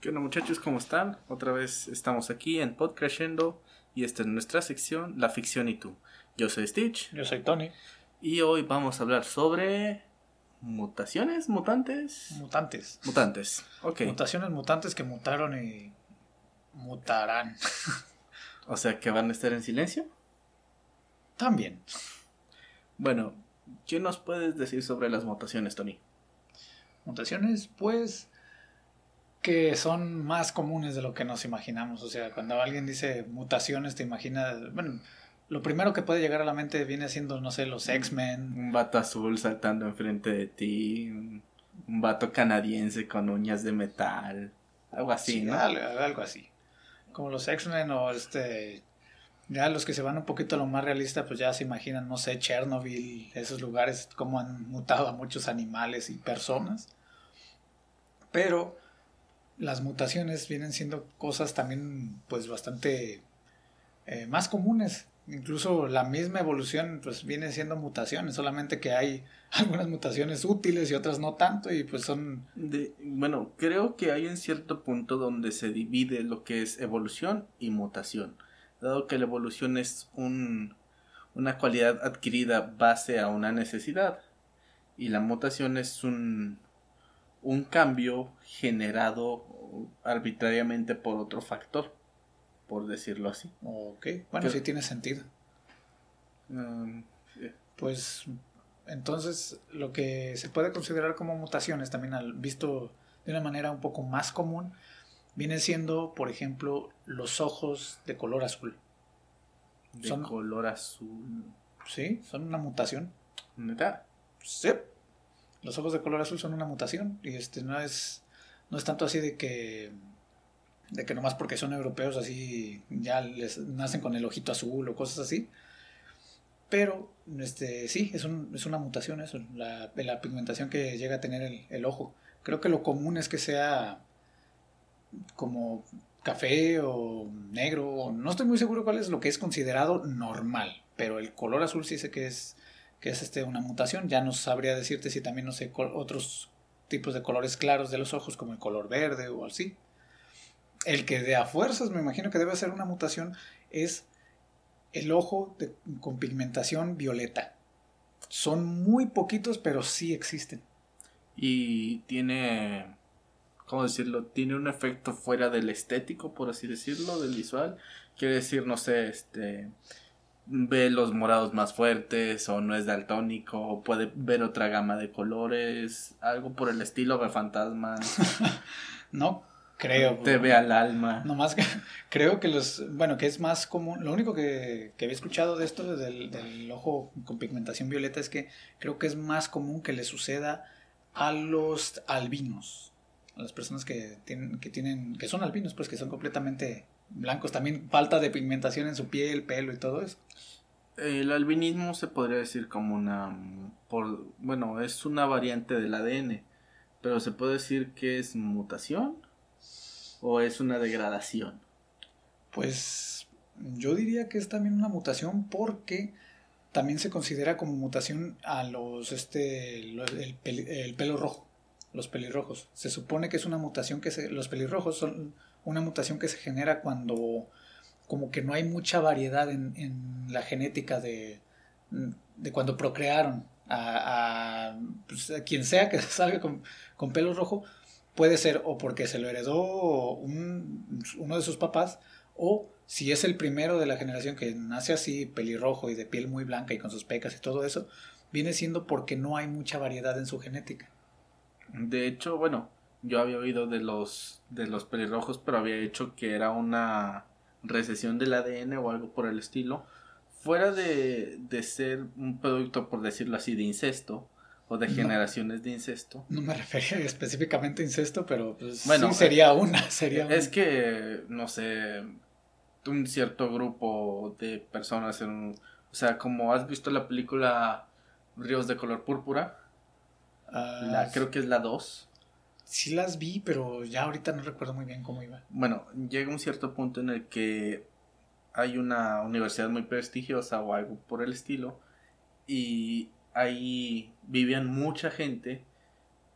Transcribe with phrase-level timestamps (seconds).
[0.00, 0.60] ¿Qué onda muchachos?
[0.60, 1.18] ¿Cómo están?
[1.28, 3.60] Otra vez estamos aquí en Pod Crescendo
[3.94, 5.96] y esta es nuestra sección La ficción y tú.
[6.36, 7.70] Yo soy Stitch Yo soy Tony.
[8.20, 10.02] y hoy vamos a hablar sobre
[10.60, 13.00] mutaciones, mutantes, Mutantes.
[13.04, 13.64] mutantes.
[13.82, 15.92] Ok, Mutaciones mutantes que mutaron y
[16.74, 17.56] mutarán.
[18.66, 20.06] o sea que van a estar en silencio.
[21.36, 21.80] También.
[22.98, 23.34] Bueno,
[23.86, 25.98] ¿qué nos puedes decir sobre las mutaciones, Tony?
[27.04, 28.28] Mutaciones, pues,
[29.42, 32.02] que son más comunes de lo que nos imaginamos.
[32.02, 35.00] O sea, cuando alguien dice mutaciones, te imaginas, bueno,
[35.48, 38.52] lo primero que puede llegar a la mente viene siendo, no sé, los X-Men.
[38.56, 41.42] Un vato azul saltando enfrente de ti, un,
[41.86, 44.52] un vato canadiense con uñas de metal,
[44.92, 45.54] algo así, Sí, ¿no?
[45.54, 46.48] algo, algo así.
[47.12, 48.82] Como los X-Men o este...
[49.50, 52.06] Ya los que se van un poquito a lo más realista, pues ya se imaginan,
[52.06, 56.88] no sé, Chernobyl, esos lugares, cómo han mutado a muchos animales y personas.
[58.30, 58.77] Pero
[59.58, 63.22] las mutaciones vienen siendo cosas también, pues bastante
[64.06, 65.06] eh, más comunes.
[65.26, 70.94] Incluso la misma evolución, pues viene siendo mutaciones, solamente que hay algunas mutaciones útiles y
[70.94, 72.46] otras no tanto, y pues son
[73.02, 77.70] bueno, creo que hay un cierto punto donde se divide lo que es evolución y
[77.70, 78.36] mutación.
[78.80, 80.74] Dado que la evolución es un,
[81.34, 84.20] una cualidad adquirida base a una necesidad.
[84.96, 86.58] Y la mutación es un,
[87.42, 89.44] un cambio generado
[90.04, 91.94] arbitrariamente por otro factor,
[92.66, 93.50] por decirlo así.
[93.62, 95.24] Ok, bueno, sí tiene sentido.
[96.48, 97.02] Mm,
[97.76, 98.24] Pues
[98.88, 102.90] entonces lo que se puede considerar como mutaciones, también al- visto
[103.24, 104.72] de una manera un poco más común,
[105.36, 108.76] viene siendo, por ejemplo, los ojos de color azul.
[109.92, 111.44] de Son- color azul.
[111.86, 112.20] ¿Sí?
[112.28, 113.10] Son una mutación.
[113.56, 114.04] ¿Neta?
[114.42, 114.70] Sí.
[115.68, 118.22] Los ojos de color azul son una mutación y este no es
[118.70, 119.92] no es tanto así de que
[120.90, 124.96] de que nomás porque son europeos así ya les nacen con el ojito azul o
[124.96, 125.48] cosas así.
[126.70, 131.20] Pero este sí, es, un- es una mutación eso, la, la pigmentación que llega a
[131.20, 132.14] tener el, el ojo.
[132.42, 134.00] Creo que lo común es que sea
[135.36, 135.84] como
[136.22, 141.18] café o negro, no estoy muy seguro cuál es lo que es considerado normal, pero
[141.18, 142.56] el color azul sí sé que es
[143.00, 144.08] que es este una mutación.
[144.08, 146.50] Ya no sabría decirte si también no sé otros
[146.88, 149.76] tipos de colores claros de los ojos como el color verde o así.
[150.84, 153.34] El que de a fuerzas me imagino que debe ser una mutación
[153.70, 154.06] es
[154.92, 155.56] el ojo
[156.00, 157.54] con pigmentación violeta.
[158.28, 160.62] Son muy poquitos, pero sí existen.
[161.36, 162.96] y tiene,
[163.66, 164.24] ¿cómo decirlo?
[164.26, 167.76] Tiene un efecto fuera del estético, por así decirlo, del visual.
[168.16, 169.70] Quiere decir, no sé, este,
[170.50, 175.10] ve los morados más fuertes o no es daltónico o puede ver otra gama de
[175.10, 178.16] colores, algo por el estilo, ve fantasmas,
[179.12, 179.42] No
[179.78, 180.18] creo.
[180.18, 181.22] te ve al alma.
[181.24, 181.62] Nomás que
[182.10, 185.64] creo que los, bueno, que es más común, lo único que, que había escuchado de
[185.64, 188.48] esto, del, del ojo con pigmentación violeta, es que
[188.78, 190.64] creo que es más común que le suceda
[191.14, 192.92] a los albinos,
[193.36, 197.52] a las personas que tienen, que tienen, que son albinos, pues que son completamente blancos,
[197.52, 200.18] también falta de pigmentación en su piel, pelo y todo eso.
[200.96, 203.36] El albinismo se podría decir como una,
[203.88, 206.42] por, bueno, es una variante del ADN,
[207.00, 209.16] pero se puede decir que es mutación
[210.20, 211.60] o es una degradación.
[212.52, 213.28] Pues
[213.76, 216.14] yo diría que es también una mutación porque
[216.72, 221.46] también se considera como mutación a los este el, el pelo rojo,
[221.92, 222.68] los pelirrojos.
[222.74, 225.34] Se supone que es una mutación que se, los pelirrojos son
[225.68, 227.46] una mutación que se genera cuando
[228.06, 229.74] como que no hay mucha variedad en,
[230.30, 231.40] la genética de,
[232.36, 234.78] de cuando procrearon a, a,
[235.08, 236.62] pues, quien sea que salga con,
[236.96, 237.64] con pelo rojo
[238.14, 241.98] puede ser o porque se lo heredó un- uno de sus papás
[242.36, 246.28] o si es el primero de la generación que nace así, pelirrojo y de piel
[246.28, 247.86] muy blanca y con sus pecas y todo eso,
[248.32, 250.88] viene siendo porque no hay mucha variedad en su genética.
[251.72, 252.70] De hecho, bueno,
[253.02, 257.24] yo había oído de los de los pelirrojos, pero había hecho que era una
[257.62, 259.84] recesión del ADN o algo por el estilo.
[260.40, 264.28] Fuera de, de ser un producto, por decirlo así, de incesto
[264.68, 264.94] o de No.
[264.94, 266.24] generaciones de incesto.
[266.28, 270.50] No me refería específicamente a incesto, pero pues, Bueno, sí sería una, sería Es una.
[270.52, 272.04] que, no sé,
[272.86, 275.54] un cierto grupo de personas en un-
[275.90, 277.86] O sea, como has visto la película
[278.36, 279.58] Ríos de color púrpura,
[280.50, 282.07] Ah, la, creo que es la 2.
[282.68, 285.42] Sí las vi, pero ya ahorita no recuerdo muy bien cómo iba.
[285.48, 287.86] Bueno, llega un cierto punto en el que
[288.52, 291.80] hay una universidad muy prestigiosa o algo por el estilo
[292.46, 295.64] y ahí vivían mucha gente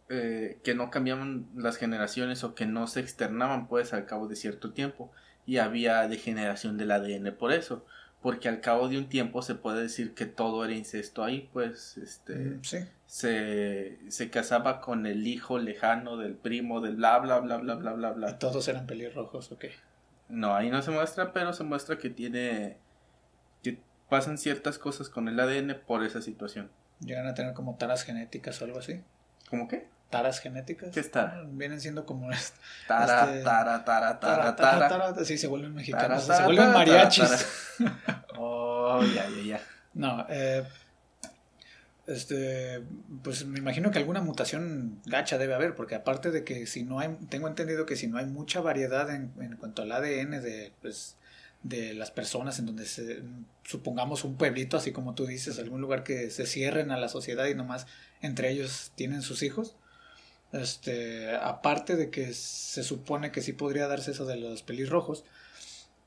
[0.08, 4.37] eh, que no cambiaban las generaciones o que no se externaban pues al cabo de
[4.37, 5.12] cierto tiempo
[5.44, 7.84] y había degeneración del ADN por eso
[8.23, 11.99] porque al cabo de un tiempo se puede decir que todo era incesto ahí, pues
[11.99, 12.79] este Mm, sí.
[13.12, 17.93] Se, se casaba con el hijo lejano del primo del bla bla bla bla bla
[17.93, 18.38] bla Y bla.
[18.38, 19.67] todos eran pelirrojos, ok.
[20.31, 22.79] No, ahí no se muestra, pero se muestra que tiene
[23.62, 23.79] que
[24.09, 26.70] pasan ciertas cosas con el ADN por esa situación.
[27.00, 29.03] Llegan a tener como taras genéticas o algo así.
[29.50, 29.88] ¿Cómo qué?
[30.08, 30.88] Taras genéticas.
[30.94, 31.43] ¿Qué es tara?
[31.50, 32.31] Vienen siendo como
[32.88, 35.12] Tara, Este- tara, tara, tara, tara, tara, tara.
[35.12, 36.23] tara, Sí, se vuelven mexicanos.
[36.25, 37.76] se vuelven mariachis.
[38.38, 39.61] Oh, ya, ya, ya.
[39.94, 40.65] No, eh,
[42.07, 42.83] este,
[43.23, 46.99] pues me imagino que alguna mutación gacha debe haber, porque aparte de que si no
[46.99, 49.29] hay, tengo entendido que si no hay mucha variedad en,
[49.59, 51.17] cuanto al ADN de, pues,
[51.63, 53.23] de las personas en donde se,
[53.63, 57.47] supongamos un pueblito, así como tú dices, algún lugar que se cierren a la sociedad
[57.47, 57.87] y nomás
[58.21, 59.77] entre ellos tienen sus hijos,
[60.53, 65.25] este, aparte de que se supone que sí podría darse eso de los pelirrojos,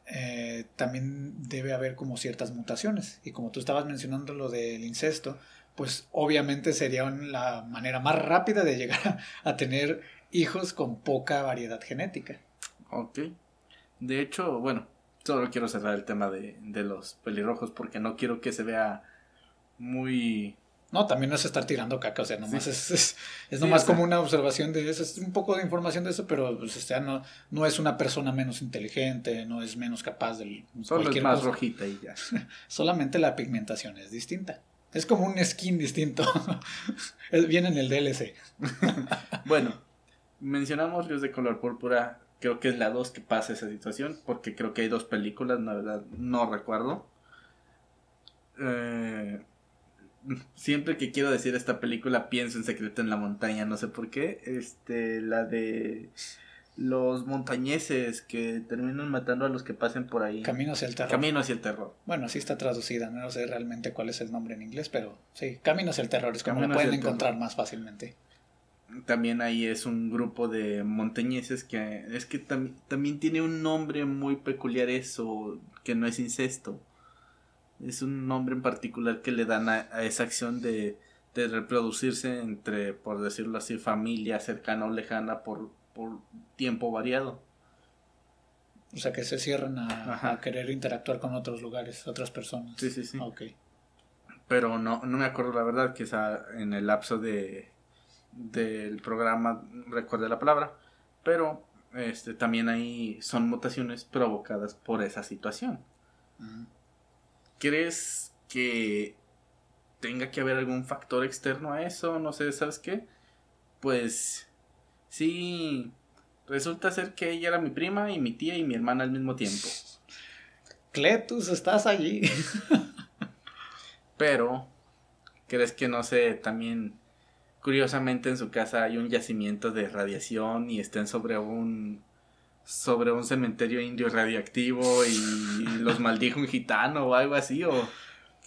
[0.08, 3.20] eh, también debe haber como ciertas mutaciones.
[3.24, 5.40] Y como tú estabas mencionando lo del incesto,
[5.76, 10.02] pues obviamente sería la manera más rápida de llegar a, a tener
[10.32, 12.40] hijos con poca variedad genética.
[12.92, 13.20] Ok.
[14.00, 14.88] De hecho, bueno,
[15.24, 19.04] solo quiero cerrar el tema de, de los pelirrojos porque no quiero que se vea
[19.78, 20.56] muy...
[20.92, 22.70] No, también no es estar tirando caca, o sea, nomás Sí.
[22.70, 23.18] es, es,
[23.50, 26.04] es Sí, nomás o sea- como una observación de eso, es un poco de información
[26.06, 29.76] de eso, pero pues, o sea, no, no es una persona menos inteligente, no es
[29.76, 31.48] menos capaz de Solo es más cosa.
[31.52, 32.14] rojita y ya.
[32.68, 34.62] Solamente la pigmentación es distinta.
[34.96, 36.24] Es como un skin distinto.
[37.50, 38.34] Viene en el DLC.
[39.46, 39.74] Bueno,
[40.40, 42.22] mencionamos Ríos de color púrpura.
[42.40, 44.18] Creo que es la 2 que pasa esa situación.
[44.26, 47.06] Porque creo que hay dos películas, la verdad, no recuerdo.
[48.58, 49.42] Eh,
[50.56, 54.10] siempre que quiero decir esta película pienso en Secreto en la Montaña, no sé por
[54.10, 54.42] qué.
[54.46, 56.10] Este, la de
[56.78, 60.42] los montañeses que terminan matando a los que pasen por ahí.
[60.42, 61.12] Camino hacia el terror.
[61.12, 61.96] Camino hacia el terror.
[62.06, 65.60] Bueno, así está traducida, no sé realmente cuál es el nombre en inglés, pero sí,
[65.64, 68.16] Camino hacia el terror es como Camino lo pueden encontrar más fácilmente.
[69.06, 74.06] También ahí es un grupo de montañeses que es que tam- también tiene un nombre
[74.06, 76.80] muy peculiar eso, que no es incesto.
[77.84, 80.98] Es un nombre en particular que le dan a, a esa acción de,
[81.34, 86.20] de reproducirse entre, por decirlo así, familia cercana o lejana por, por
[86.56, 87.42] tiempo variado.
[88.94, 92.76] O sea, que se cierran a, querer interactuar con otros lugares, otras personas.
[92.78, 93.18] Sí, sí, sí.
[93.20, 93.42] Ok.
[94.48, 97.74] Pero no, no me acuerdo la verdad que esa, en el lapso de
[98.36, 100.74] del programa recuerde la palabra.
[101.24, 101.64] Pero
[101.94, 105.84] este también ahí son mutaciones provocadas por esa situación.
[107.60, 109.16] ¿Crees que
[110.02, 112.20] tenga que haber algún factor externo a eso?
[112.20, 113.08] No sé, ¿sabes qué?
[113.80, 114.50] Pues
[115.16, 115.92] sí,
[116.46, 119.38] resulta ser que ella era mi prima y mi tía y mi hermana al mismo
[119.38, 119.68] tiempo.
[120.92, 122.22] Cletus, estás allí.
[124.18, 124.68] Pero,
[125.48, 126.96] ¿crees que no sé, también
[127.62, 132.04] curiosamente en su casa hay un yacimiento de radiación y estén sobre un
[132.66, 137.88] sobre un cementerio indio radiactivo y los maldijo un gitano o algo así o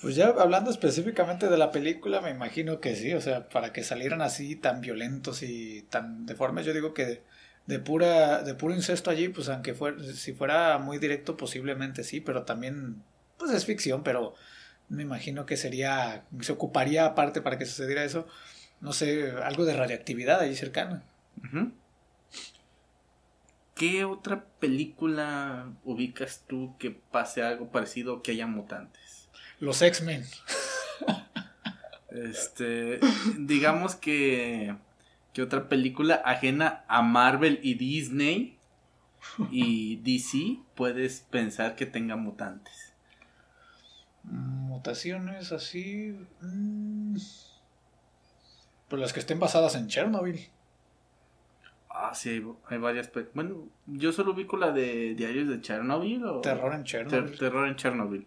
[0.00, 3.82] Pues ya hablando específicamente de la película, me imagino que sí, o sea, para que
[3.82, 7.22] salieran así tan violentos y tan deformes, yo digo que
[7.66, 12.20] de pura de puro incesto allí, pues aunque fuera si fuera muy directo posiblemente sí,
[12.20, 13.02] pero también
[13.38, 14.34] pues es ficción, pero
[14.88, 18.26] me imagino que sería se ocuparía aparte para que sucediera eso,
[18.80, 21.02] no sé, algo de radiactividad ahí cercana.
[23.74, 29.07] ¿Qué otra película ubicas tú que pase algo parecido que haya mutantes?
[29.60, 30.24] Los X-Men.
[32.10, 33.00] Este,
[33.38, 34.74] digamos que
[35.32, 38.58] que otra película ajena a Marvel y Disney
[39.52, 42.94] y DC puedes pensar que tenga mutantes.
[44.24, 46.16] Mutaciones así.
[46.40, 47.16] mm,
[48.88, 50.48] Pues las que estén basadas en Chernobyl.
[51.90, 53.10] Ah, sí, hay, hay varias.
[53.34, 57.38] Bueno, yo solo ubico la de Diarios de Chernobyl o Terror en Ter- Chernobyl.
[57.38, 58.26] terror en Chernobyl.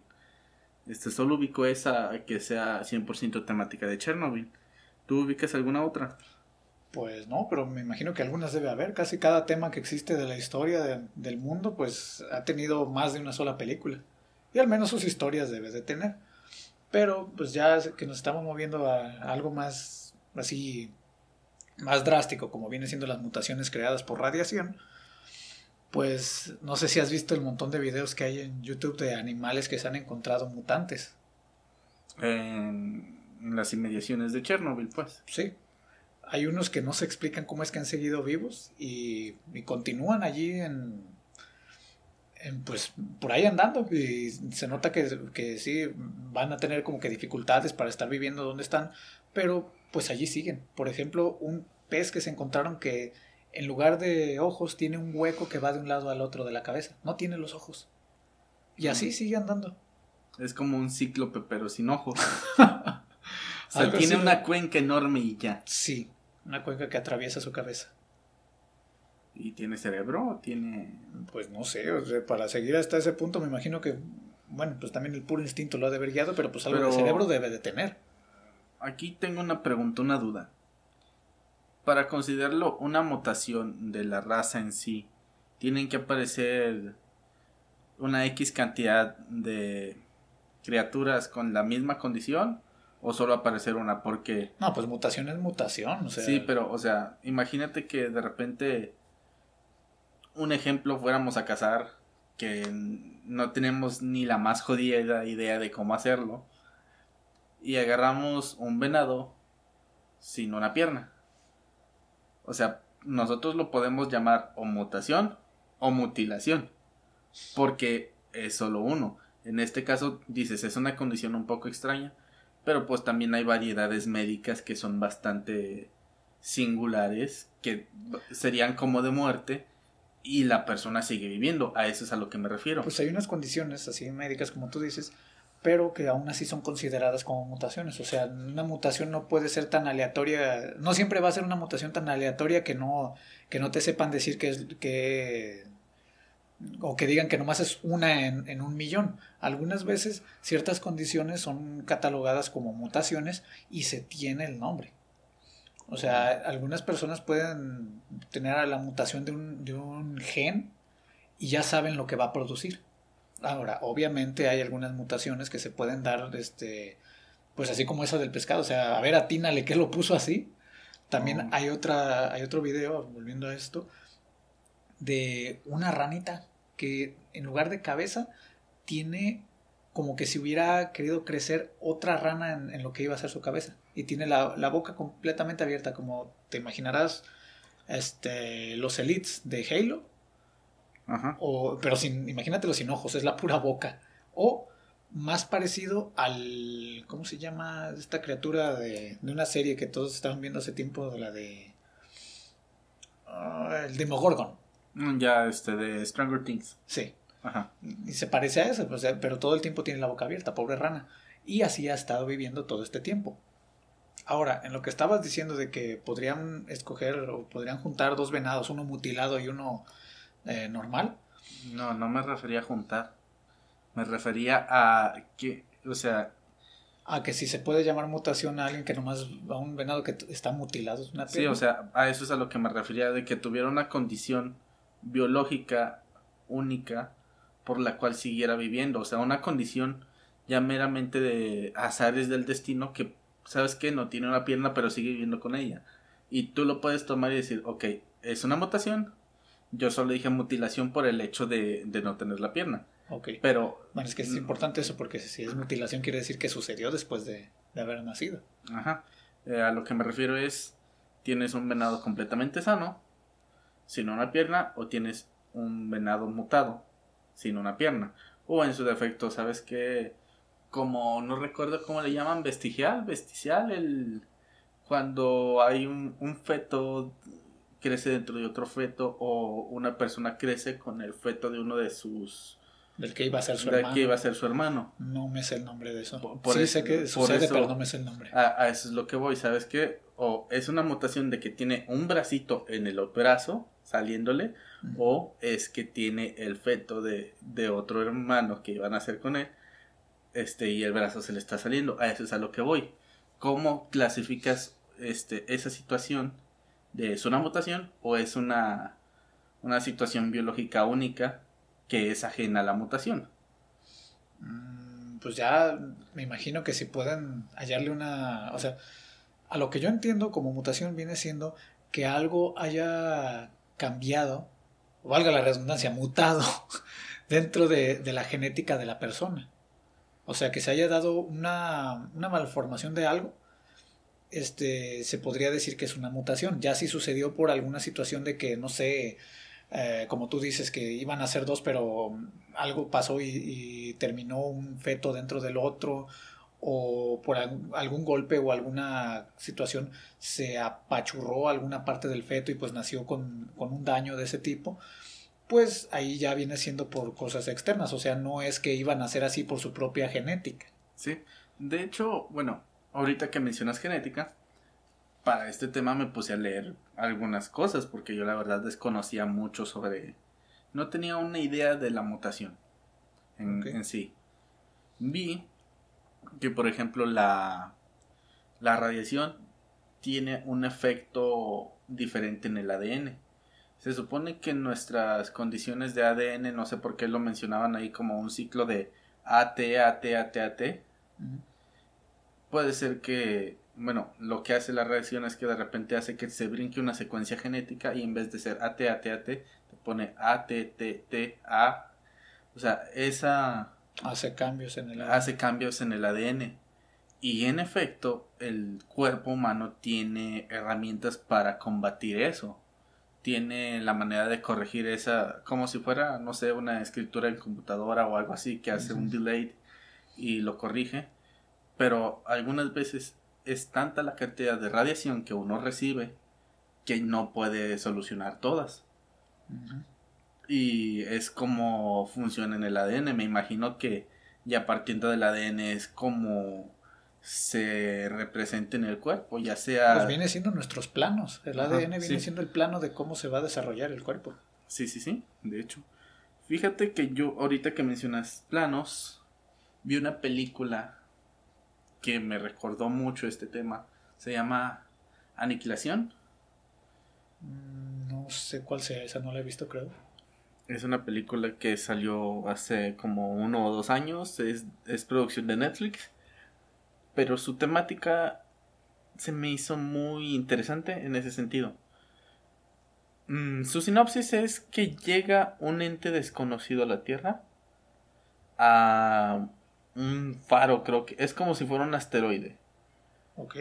[0.87, 4.49] Este, solo ubico esa que sea 100% temática de Chernobyl.
[5.05, 6.17] ¿Tú ubicas alguna otra?
[6.91, 8.93] Pues no, pero me imagino que algunas debe haber.
[8.93, 13.13] Casi cada tema que existe de la historia de- del mundo, pues ha tenido más
[13.13, 14.01] de una sola película.
[14.53, 16.15] Y al menos sus historias debe de tener.
[16.91, 20.91] Pero pues ya que nos estamos moviendo a algo más así,
[21.77, 24.75] más drástico, como viene siendo las mutaciones creadas por radiación,
[25.91, 29.15] pues no sé si has visto el montón de videos que hay en YouTube de
[29.15, 31.13] animales que se han encontrado mutantes.
[32.21, 35.23] En, en las inmediaciones de Chernobyl, pues.
[35.25, 35.53] Sí.
[36.23, 39.33] hay unos que no se explican cómo es que han seguido vivos y,
[39.65, 41.03] continúan allí en,
[42.63, 45.91] pues por ahí andando y se nota que, que sí
[46.31, 48.91] van a tener como que dificultades para estar viviendo donde están,
[49.33, 50.61] pero pues allí siguen.
[50.75, 53.13] Por ejemplo, un pez que se encontraron que
[53.53, 56.51] en lugar de ojos tiene un hueco que va de un lado al otro de
[56.51, 57.89] la cabeza, no tiene los ojos.
[58.77, 59.11] Y así mm.
[59.11, 59.75] sigue andando.
[60.39, 62.19] Es como un cíclope pero sin ojos.
[62.57, 63.01] o
[63.69, 65.61] sea, tiene una cuenca enorme y ya.
[65.65, 66.09] Sí,
[66.45, 67.91] una cuenca que atraviesa su cabeza.
[69.33, 70.39] ¿Y tiene cerebro?
[70.43, 70.93] ¿Tiene...?
[71.31, 71.85] Pues no sé,
[72.27, 73.97] para seguir hasta ese punto me imagino que,
[74.49, 76.91] bueno, pues también el puro instinto lo ha de haber guiado, pero pues algo de
[76.91, 77.97] cerebro debe de tener.
[78.79, 80.49] Aquí tengo una pregunta, una duda.
[81.85, 85.07] Para considerarlo una mutación de la raza en sí,
[85.57, 86.95] tienen que aparecer
[87.97, 89.97] una X cantidad de
[90.63, 92.61] criaturas con la misma condición
[93.01, 96.23] o solo aparecer una porque no pues mutación es mutación o sea...
[96.23, 98.95] sí pero o sea imagínate que de repente
[100.35, 101.89] un ejemplo fuéramos a cazar
[102.37, 102.67] que
[103.25, 106.45] no tenemos ni la más jodida idea de cómo hacerlo
[107.61, 109.33] y agarramos un venado
[110.19, 111.10] sin una pierna
[112.51, 115.37] o sea nosotros lo podemos llamar o mutación
[115.79, 116.69] o mutilación
[117.55, 122.13] porque es solo uno en este caso, dices, es una condición un poco extraña,
[122.63, 125.89] pero pues también hay variedades médicas que son bastante
[126.39, 127.87] singulares, que
[128.31, 129.65] serían como de muerte,
[130.23, 131.73] y la persona sigue viviendo.
[131.75, 132.83] A eso es a lo que me refiero.
[132.83, 135.13] Pues hay unas condiciones así médicas, como tú dices,
[135.61, 137.99] pero que aún así son consideradas como mutaciones.
[137.99, 141.55] O sea, una mutación no puede ser tan aleatoria, no siempre va a ser una
[141.55, 143.15] mutación tan aleatoria que no,
[143.49, 145.65] que no te sepan decir que, es, que
[146.81, 149.17] o que digan que nomás es una en, un millón.
[149.39, 154.93] Algunas veces ciertas condiciones son catalogadas como mutaciones y se tiene el nombre.
[155.89, 158.01] O sea, algunas personas pueden
[158.31, 160.71] tener la mutación de un, de un gen
[161.37, 162.81] y ya saben lo que va a producir.
[163.41, 166.97] Ahora, obviamente hay algunas mutaciones que se pueden dar, este,
[167.55, 168.61] pues así como esa del pescado.
[168.61, 170.51] O sea, a ver, atínale qué lo puso así.
[171.09, 173.87] También hay otra, hay otro video, volviendo a esto,
[174.99, 178.29] de una ranita que en lugar de cabeza
[178.85, 179.43] tiene
[179.93, 183.41] como que si hubiera querido crecer otra rana en, lo que iba a ser su
[183.41, 183.75] cabeza.
[183.93, 187.23] Y tiene la, boca completamente abierta, como te imaginarás
[187.87, 190.03] este, los elites de Halo.
[191.07, 191.37] Ajá.
[191.39, 193.99] O, pero sin, imagínatelo sin ojos, es la pura boca.
[194.33, 194.67] O
[195.11, 197.03] más parecido al.
[197.07, 201.13] ¿Cómo se llama esta criatura de, de una serie que todos estaban viendo hace tiempo?
[201.17, 201.73] La de.
[203.27, 204.55] Uh, el Demogorgon.
[204.93, 206.77] Mm, ya, este, de Stranger Things.
[206.85, 207.13] Sí.
[207.43, 207.71] Ajá.
[208.05, 208.87] Y se parece a eso,
[209.19, 211.07] pero todo el tiempo tiene la boca abierta, pobre rana.
[211.45, 213.37] Y así ha estado viviendo todo este tiempo.
[214.25, 218.69] Ahora, en lo que estabas diciendo de que podrían escoger o podrían juntar dos venados,
[218.69, 219.83] uno mutilado y uno
[220.45, 221.17] eh, normal.
[221.73, 223.13] No, no me refería a juntar.
[223.95, 226.31] Me refería a que, o sea...
[227.03, 230.15] A que si se puede llamar mutación a alguien que nomás, a un venado que
[230.29, 231.03] está mutilado.
[231.13, 233.67] Una sí, o sea, a eso es a lo que me refería, de que tuviera
[233.67, 234.55] una condición
[235.01, 236.03] biológica
[236.47, 237.13] única
[237.63, 240.05] por la cual siguiera viviendo, o sea, una condición
[240.47, 245.11] ya meramente de azares del destino que, ¿sabes que No tiene una pierna pero sigue
[245.11, 245.83] viviendo con ella.
[246.29, 247.85] Y tú lo puedes tomar y decir, ok,
[248.21, 249.13] es una mutación.
[249.71, 252.85] Yo solo dije mutilación por el hecho de, de no tener la pierna.
[253.09, 253.29] Ok.
[253.41, 253.89] Pero...
[253.93, 257.25] Bueno, es que es importante eso porque si es mutilación quiere decir que sucedió después
[257.25, 258.41] de, de haber nacido.
[258.73, 259.05] Ajá.
[259.45, 260.75] Eh, a lo que me refiero es,
[261.23, 263.01] tienes un venado completamente sano,
[263.85, 266.83] sin una pierna o tienes un venado mutado
[267.33, 268.13] sin una pierna.
[268.47, 270.13] O en su defecto, ¿sabes qué?
[270.69, 274.23] Como no recuerdo cómo le llaman, vestigial, vesticial, el
[274.87, 277.13] cuando hay un, un feto
[277.81, 281.89] crece dentro de otro feto o una persona crece con el feto de uno de
[281.89, 282.59] sus
[282.97, 283.93] del que iba a ser su hermano.
[283.93, 284.93] que iba a ser su hermano.
[284.99, 286.21] No me sé el nombre de eso.
[286.41, 288.29] Por, sí sé que sucede, pero no me sé el nombre.
[288.33, 290.01] A, eso es lo que voy, ¿sabes qué?
[290.17, 294.53] O es una mutación de que tiene un bracito en el brazo saliéndole,
[294.97, 299.35] o es que tiene el feto de, de otro hermano que iban a hacer con
[299.35, 299.47] él,
[300.33, 301.99] este, y el brazo se le está saliendo.
[301.99, 302.91] A eso es a lo que voy.
[303.39, 306.33] ¿Cómo clasificas este, esa situación
[306.97, 308.95] es una mutación o es una,
[309.61, 311.41] una situación biológica única
[311.87, 313.29] que es ajena a la mutación.
[314.39, 315.77] Mm, pues ya
[316.13, 318.51] me imagino que si pueden hallarle una...
[318.53, 318.77] O sea,
[319.49, 321.55] a lo que yo entiendo como mutación viene siendo
[321.91, 324.47] que algo haya cambiado,
[325.03, 326.43] o valga la redundancia, mutado
[327.29, 329.49] dentro de, la genética de la persona.
[330.25, 333.33] O sea, que se haya dado una, una malformación de algo
[334.31, 336.61] este, se podría decir que es una mutación.
[336.61, 339.17] Ya si sucedió por alguna situación de que, no sé,
[339.71, 342.17] eh, como tú dices, que iban a ser dos, pero
[342.55, 346.07] algo pasó y, terminó un feto dentro del otro,
[346.59, 352.71] o por algún golpe o alguna situación se apachurró alguna parte del feto y pues
[352.71, 354.77] nació con, con un daño de ese tipo,
[355.47, 359.07] pues ahí ya viene siendo por cosas externas, o sea, no es que iban a
[359.07, 360.67] ser así por su propia genética.
[360.95, 361.19] Sí,
[361.59, 364.33] de hecho, bueno, ahorita que mencionas genética,
[365.23, 369.65] para este tema me puse a leer algunas cosas porque yo la verdad desconocía mucho
[369.65, 370.15] sobre...
[370.73, 372.57] No tenía una idea de la mutación
[373.37, 374.13] en, sí.
[374.99, 375.43] Vi
[376.39, 377.73] que, por ejemplo, la,
[378.59, 379.35] la radiación
[379.99, 383.17] tiene un efecto diferente en el ADN.
[383.79, 387.89] Se supone que en nuestras condiciones de ADN, no sé por qué lo mencionaban ahí
[387.89, 388.91] como un ciclo de
[389.25, 390.61] AT, AT, AT, AT
[392.51, 396.29] puede ser que, bueno, lo que hace la reacción es que de repente hace que
[396.29, 399.45] se brinque una secuencia genética y en vez de ser AT, AT, AT, te
[399.83, 400.13] pone
[400.47, 400.65] T,
[401.09, 401.91] T, A.
[402.55, 403.73] O sea, esa...
[404.03, 405.11] Hace cambios en el ADN.
[405.11, 406.57] Hace cambios en el ADN.
[407.21, 412.59] Y en efecto, el cuerpo humano tiene herramientas para combatir eso.
[413.21, 418.07] Tiene la manera de corregir esa, como si fuera, no sé, una escritura en computadora
[418.07, 419.53] o algo así que hace un delay
[420.17, 421.07] y lo corrige
[421.81, 426.13] pero algunas veces es tanta la cantidad de radiación que uno recibe
[426.85, 428.83] que no puede solucionar todas.
[430.47, 433.17] Y es como funciona en el ADN.
[433.17, 434.07] Me imagino que
[434.45, 436.71] ya partiendo del ADN es como
[437.19, 439.95] se representa en el cuerpo, ya sea...
[439.95, 441.41] Pues viene siendo nuestros planos.
[441.45, 444.35] El ADN viene siendo el plano de cómo se va a desarrollar el cuerpo.
[444.67, 445.81] Sí, sí, sí, de hecho.
[446.47, 449.23] Fíjate que yo, ahorita que mencionas planos,
[449.81, 451.00] vi una película
[452.01, 453.85] que me recordó mucho este tema.
[454.17, 454.85] Se llama
[455.35, 456.13] Aniquilación.
[457.41, 459.89] Mm, no sé cuál sea, esa no la he visto, creo.
[460.67, 464.39] Es una película que salió hace como uno o dos años.
[464.39, 466.11] Es, producción de Netflix.
[467.13, 468.43] Pero su temática
[469.17, 471.73] se me hizo muy interesante en ese sentido.
[473.27, 477.43] Mm, su sinopsis es que llega un ente desconocido a la Tierra
[478.57, 479.47] a
[479.95, 482.57] un faro, creo que es como si fuera un asteroide.
[483.35, 483.57] Ok.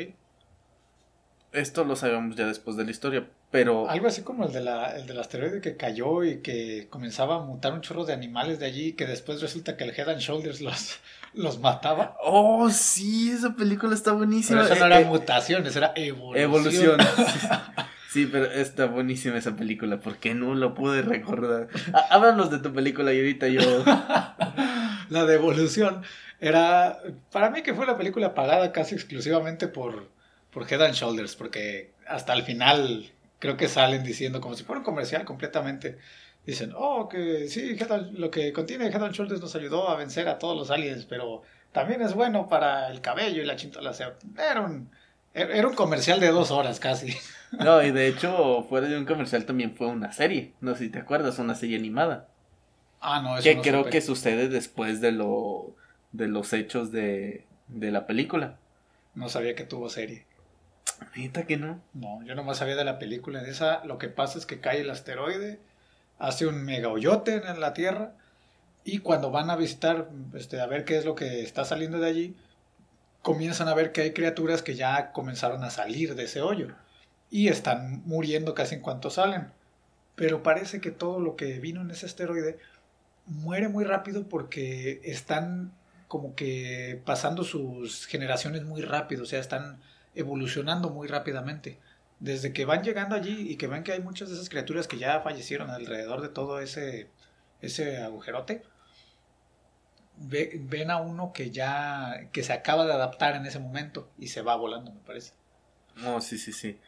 [1.53, 3.91] Esto lo sabemos ya después de la historia, pero...
[3.91, 7.41] Algo así como el, de la, el del asteroide que cayó y que comenzaba a
[7.41, 10.21] mutar un chorro de animales de allí y que después resulta que el Head and
[10.21, 11.01] Shoulders los,
[11.35, 12.17] los mataba.
[12.23, 14.63] Oh, sí, esa película está buenísima.
[14.63, 16.43] Pero eso no era mutación, mutaciones, era evolución.
[16.43, 16.99] Evolución.
[18.11, 21.69] Sí, pero está buenísima esa película, porque no lo pude recordar.
[22.11, 23.61] Háblanos de tu película y ahorita yo...
[25.11, 26.03] la de evolución.
[26.41, 26.99] Era,
[27.31, 30.09] para mí que fue la película pagada casi exclusivamente por,
[30.51, 34.79] por Head and Shoulders, porque hasta el final creo que salen diciendo, como si fuera
[34.79, 35.99] un comercial completamente,
[36.47, 37.77] dicen, oh, que sí,
[38.13, 41.43] lo que contiene Head and Shoulders nos ayudó a vencer a todos los aliens, pero
[41.73, 43.93] también es bueno para el cabello y la chintola.
[44.39, 44.91] era un,
[45.35, 47.15] era un comercial de dos horas casi.
[47.53, 50.55] No, y de hecho, fuera de un comercial también fue una serie.
[50.61, 52.29] No sé si te acuerdas, una serie animada.
[53.01, 55.75] Ah, no, eso Que creo que sucede después de lo
[56.13, 58.59] de los hechos de, de la película.
[59.15, 60.27] No sabía que tuvo serie.
[61.17, 61.81] Neta que no.
[61.95, 63.43] No, yo nomás sabía de la película.
[63.43, 65.59] De esa, lo que pasa es que cae el asteroide,
[66.19, 68.13] hace un mega hoyote en la Tierra,
[68.85, 72.09] y cuando van a visitar, este, a ver qué es lo que está saliendo de
[72.09, 72.37] allí,
[73.23, 76.69] comienzan a ver que hay criaturas que ya comenzaron a salir de ese hoyo
[77.31, 79.53] y están muriendo casi en cuanto salen.
[80.17, 82.59] Pero parece que todo lo que vino en ese asteroide
[83.31, 85.73] muere muy rápido porque están
[86.09, 89.81] como que pasando sus generaciones muy rápido, o sea, están
[90.15, 91.79] evolucionando muy rápidamente.
[92.19, 94.99] Desde que van llegando allí y que ven que hay muchas de esas criaturas que
[94.99, 97.09] ya fallecieron alrededor de todo ese,
[97.63, 98.63] ese agujerote,
[100.17, 104.43] ven a uno que ya que se acaba de adaptar en ese momento y se
[104.43, 105.33] va volando, me parece.
[105.97, 106.79] No, sí, sí, sí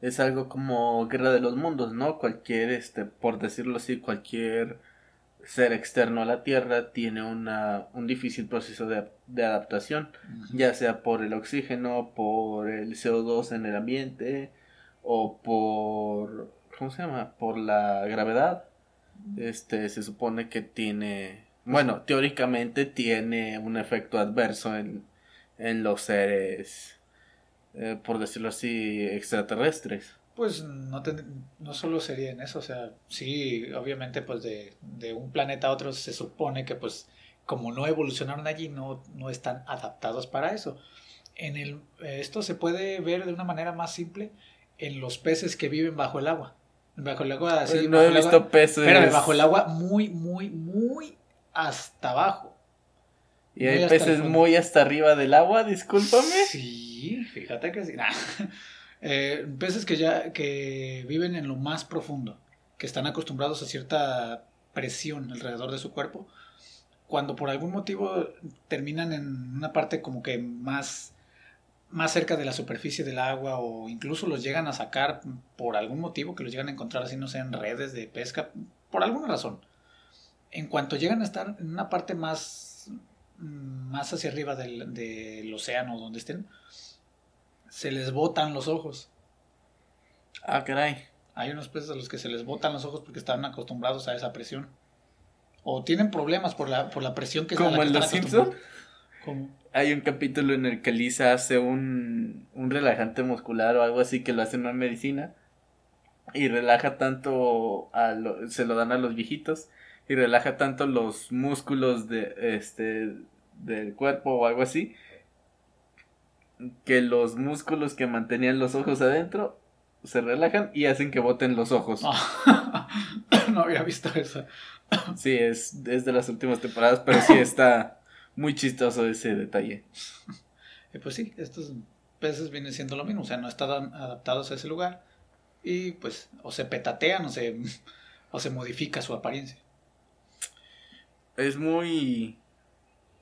[0.00, 2.18] es algo como guerra de los mundos, ¿no?
[2.18, 4.78] Cualquier, este, por decirlo así, cualquier
[5.48, 10.10] ser externo a la Tierra tiene una, un difícil proceso de, de adaptación,
[10.52, 14.50] ya sea por el oxígeno, por el CO2 en el ambiente
[15.02, 17.32] o por, ¿cómo se llama?
[17.38, 18.64] Por la gravedad.
[19.36, 25.04] Este, se supone que tiene, bueno, teóricamente tiene un efecto adverso en,
[25.58, 26.98] en los seres
[27.74, 30.16] eh, por decirlo así, extraterrestres.
[30.38, 31.02] Pues no,
[31.58, 35.72] no solo sería en eso, o sea, sí, obviamente pues de, de, un planeta a
[35.72, 37.08] otro se supone que pues
[37.44, 40.78] como no evolucionaron allí, no, no están adaptados para eso.
[41.34, 44.30] En el, esto se puede ver de una manera más simple
[44.78, 46.54] en los peces que viven bajo el agua.
[46.94, 47.88] Bajo el agua, así.
[47.88, 48.84] no he visto peces.
[48.84, 51.18] Pero bajo el agua muy, muy, muy
[51.52, 52.56] hasta abajo.
[53.56, 56.46] Y hay peces muy hasta arriba del agua, discúlpame.
[56.46, 57.94] Sí, fíjate que sí.
[59.00, 62.38] Eh, peces que ya que viven en lo más profundo,
[62.78, 66.26] que están acostumbrados a cierta presión alrededor de su cuerpo,
[67.06, 68.28] cuando por algún motivo
[68.68, 71.14] terminan en una parte como que más
[71.90, 75.22] más cerca de la superficie del agua o incluso los llegan a sacar
[75.56, 78.50] por algún motivo que los llegan a encontrar así no sé en redes de pesca
[78.90, 79.60] por alguna razón
[80.50, 82.90] en cuanto llegan a estar en una parte más
[83.38, 86.46] más hacia arriba del, del océano donde estén
[87.68, 89.10] se les botan los ojos.
[90.42, 91.04] Ah caray.
[91.34, 94.14] Hay unos peces a los que se les botan los ojos porque están acostumbrados a
[94.14, 94.68] esa presión.
[95.62, 98.54] O tienen problemas por la, por la presión que como en los Simpsons
[99.72, 104.22] hay un capítulo en el que Lisa hace un, un relajante muscular o algo así
[104.22, 105.34] que lo hace en una medicina
[106.34, 108.14] y relaja tanto a
[108.48, 109.68] se lo dan a los viejitos
[110.08, 113.14] y relaja tanto los músculos de este
[113.60, 114.94] del cuerpo o algo así
[116.84, 119.60] que los músculos que mantenían los ojos adentro
[120.04, 122.02] se relajan y hacen que boten los ojos.
[123.52, 124.46] no había visto eso.
[125.16, 128.00] sí, es, es de las últimas temporadas, pero sí está
[128.36, 129.84] muy chistoso ese detalle.
[130.94, 131.74] Y pues sí, estos
[132.18, 135.04] peces vienen siendo lo mismo, o sea, no están adaptados a ese lugar
[135.62, 137.60] y pues o se petatean o se,
[138.30, 139.58] o se modifica su apariencia.
[141.36, 142.38] Es muy...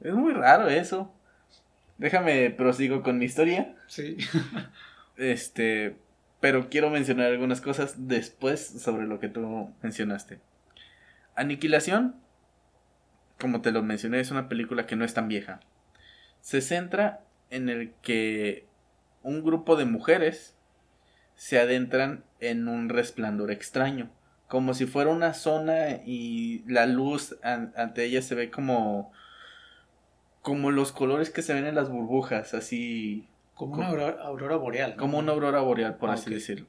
[0.01, 1.13] Es muy raro eso.
[1.99, 3.75] Déjame prosigo con mi historia.
[3.87, 4.17] Sí.
[5.17, 5.97] este,
[6.41, 10.41] pero quiero mencionar algunas cosas después sobre lo que tú mencionaste.
[11.35, 12.17] Aniquilación
[13.39, 15.61] como te lo mencioné, es una película que no es tan vieja.
[16.41, 18.67] Se centra en el que
[19.23, 20.55] un grupo de mujeres
[21.35, 24.11] se adentran en un resplandor extraño,
[24.49, 29.13] como si fuera una zona y la luz ante ella se ve como
[30.47, 34.95] como los colores que se ven en las burbujas, así como una aurora, boreal.
[34.95, 36.69] Como una aurora boreal, por ah, así decirlo.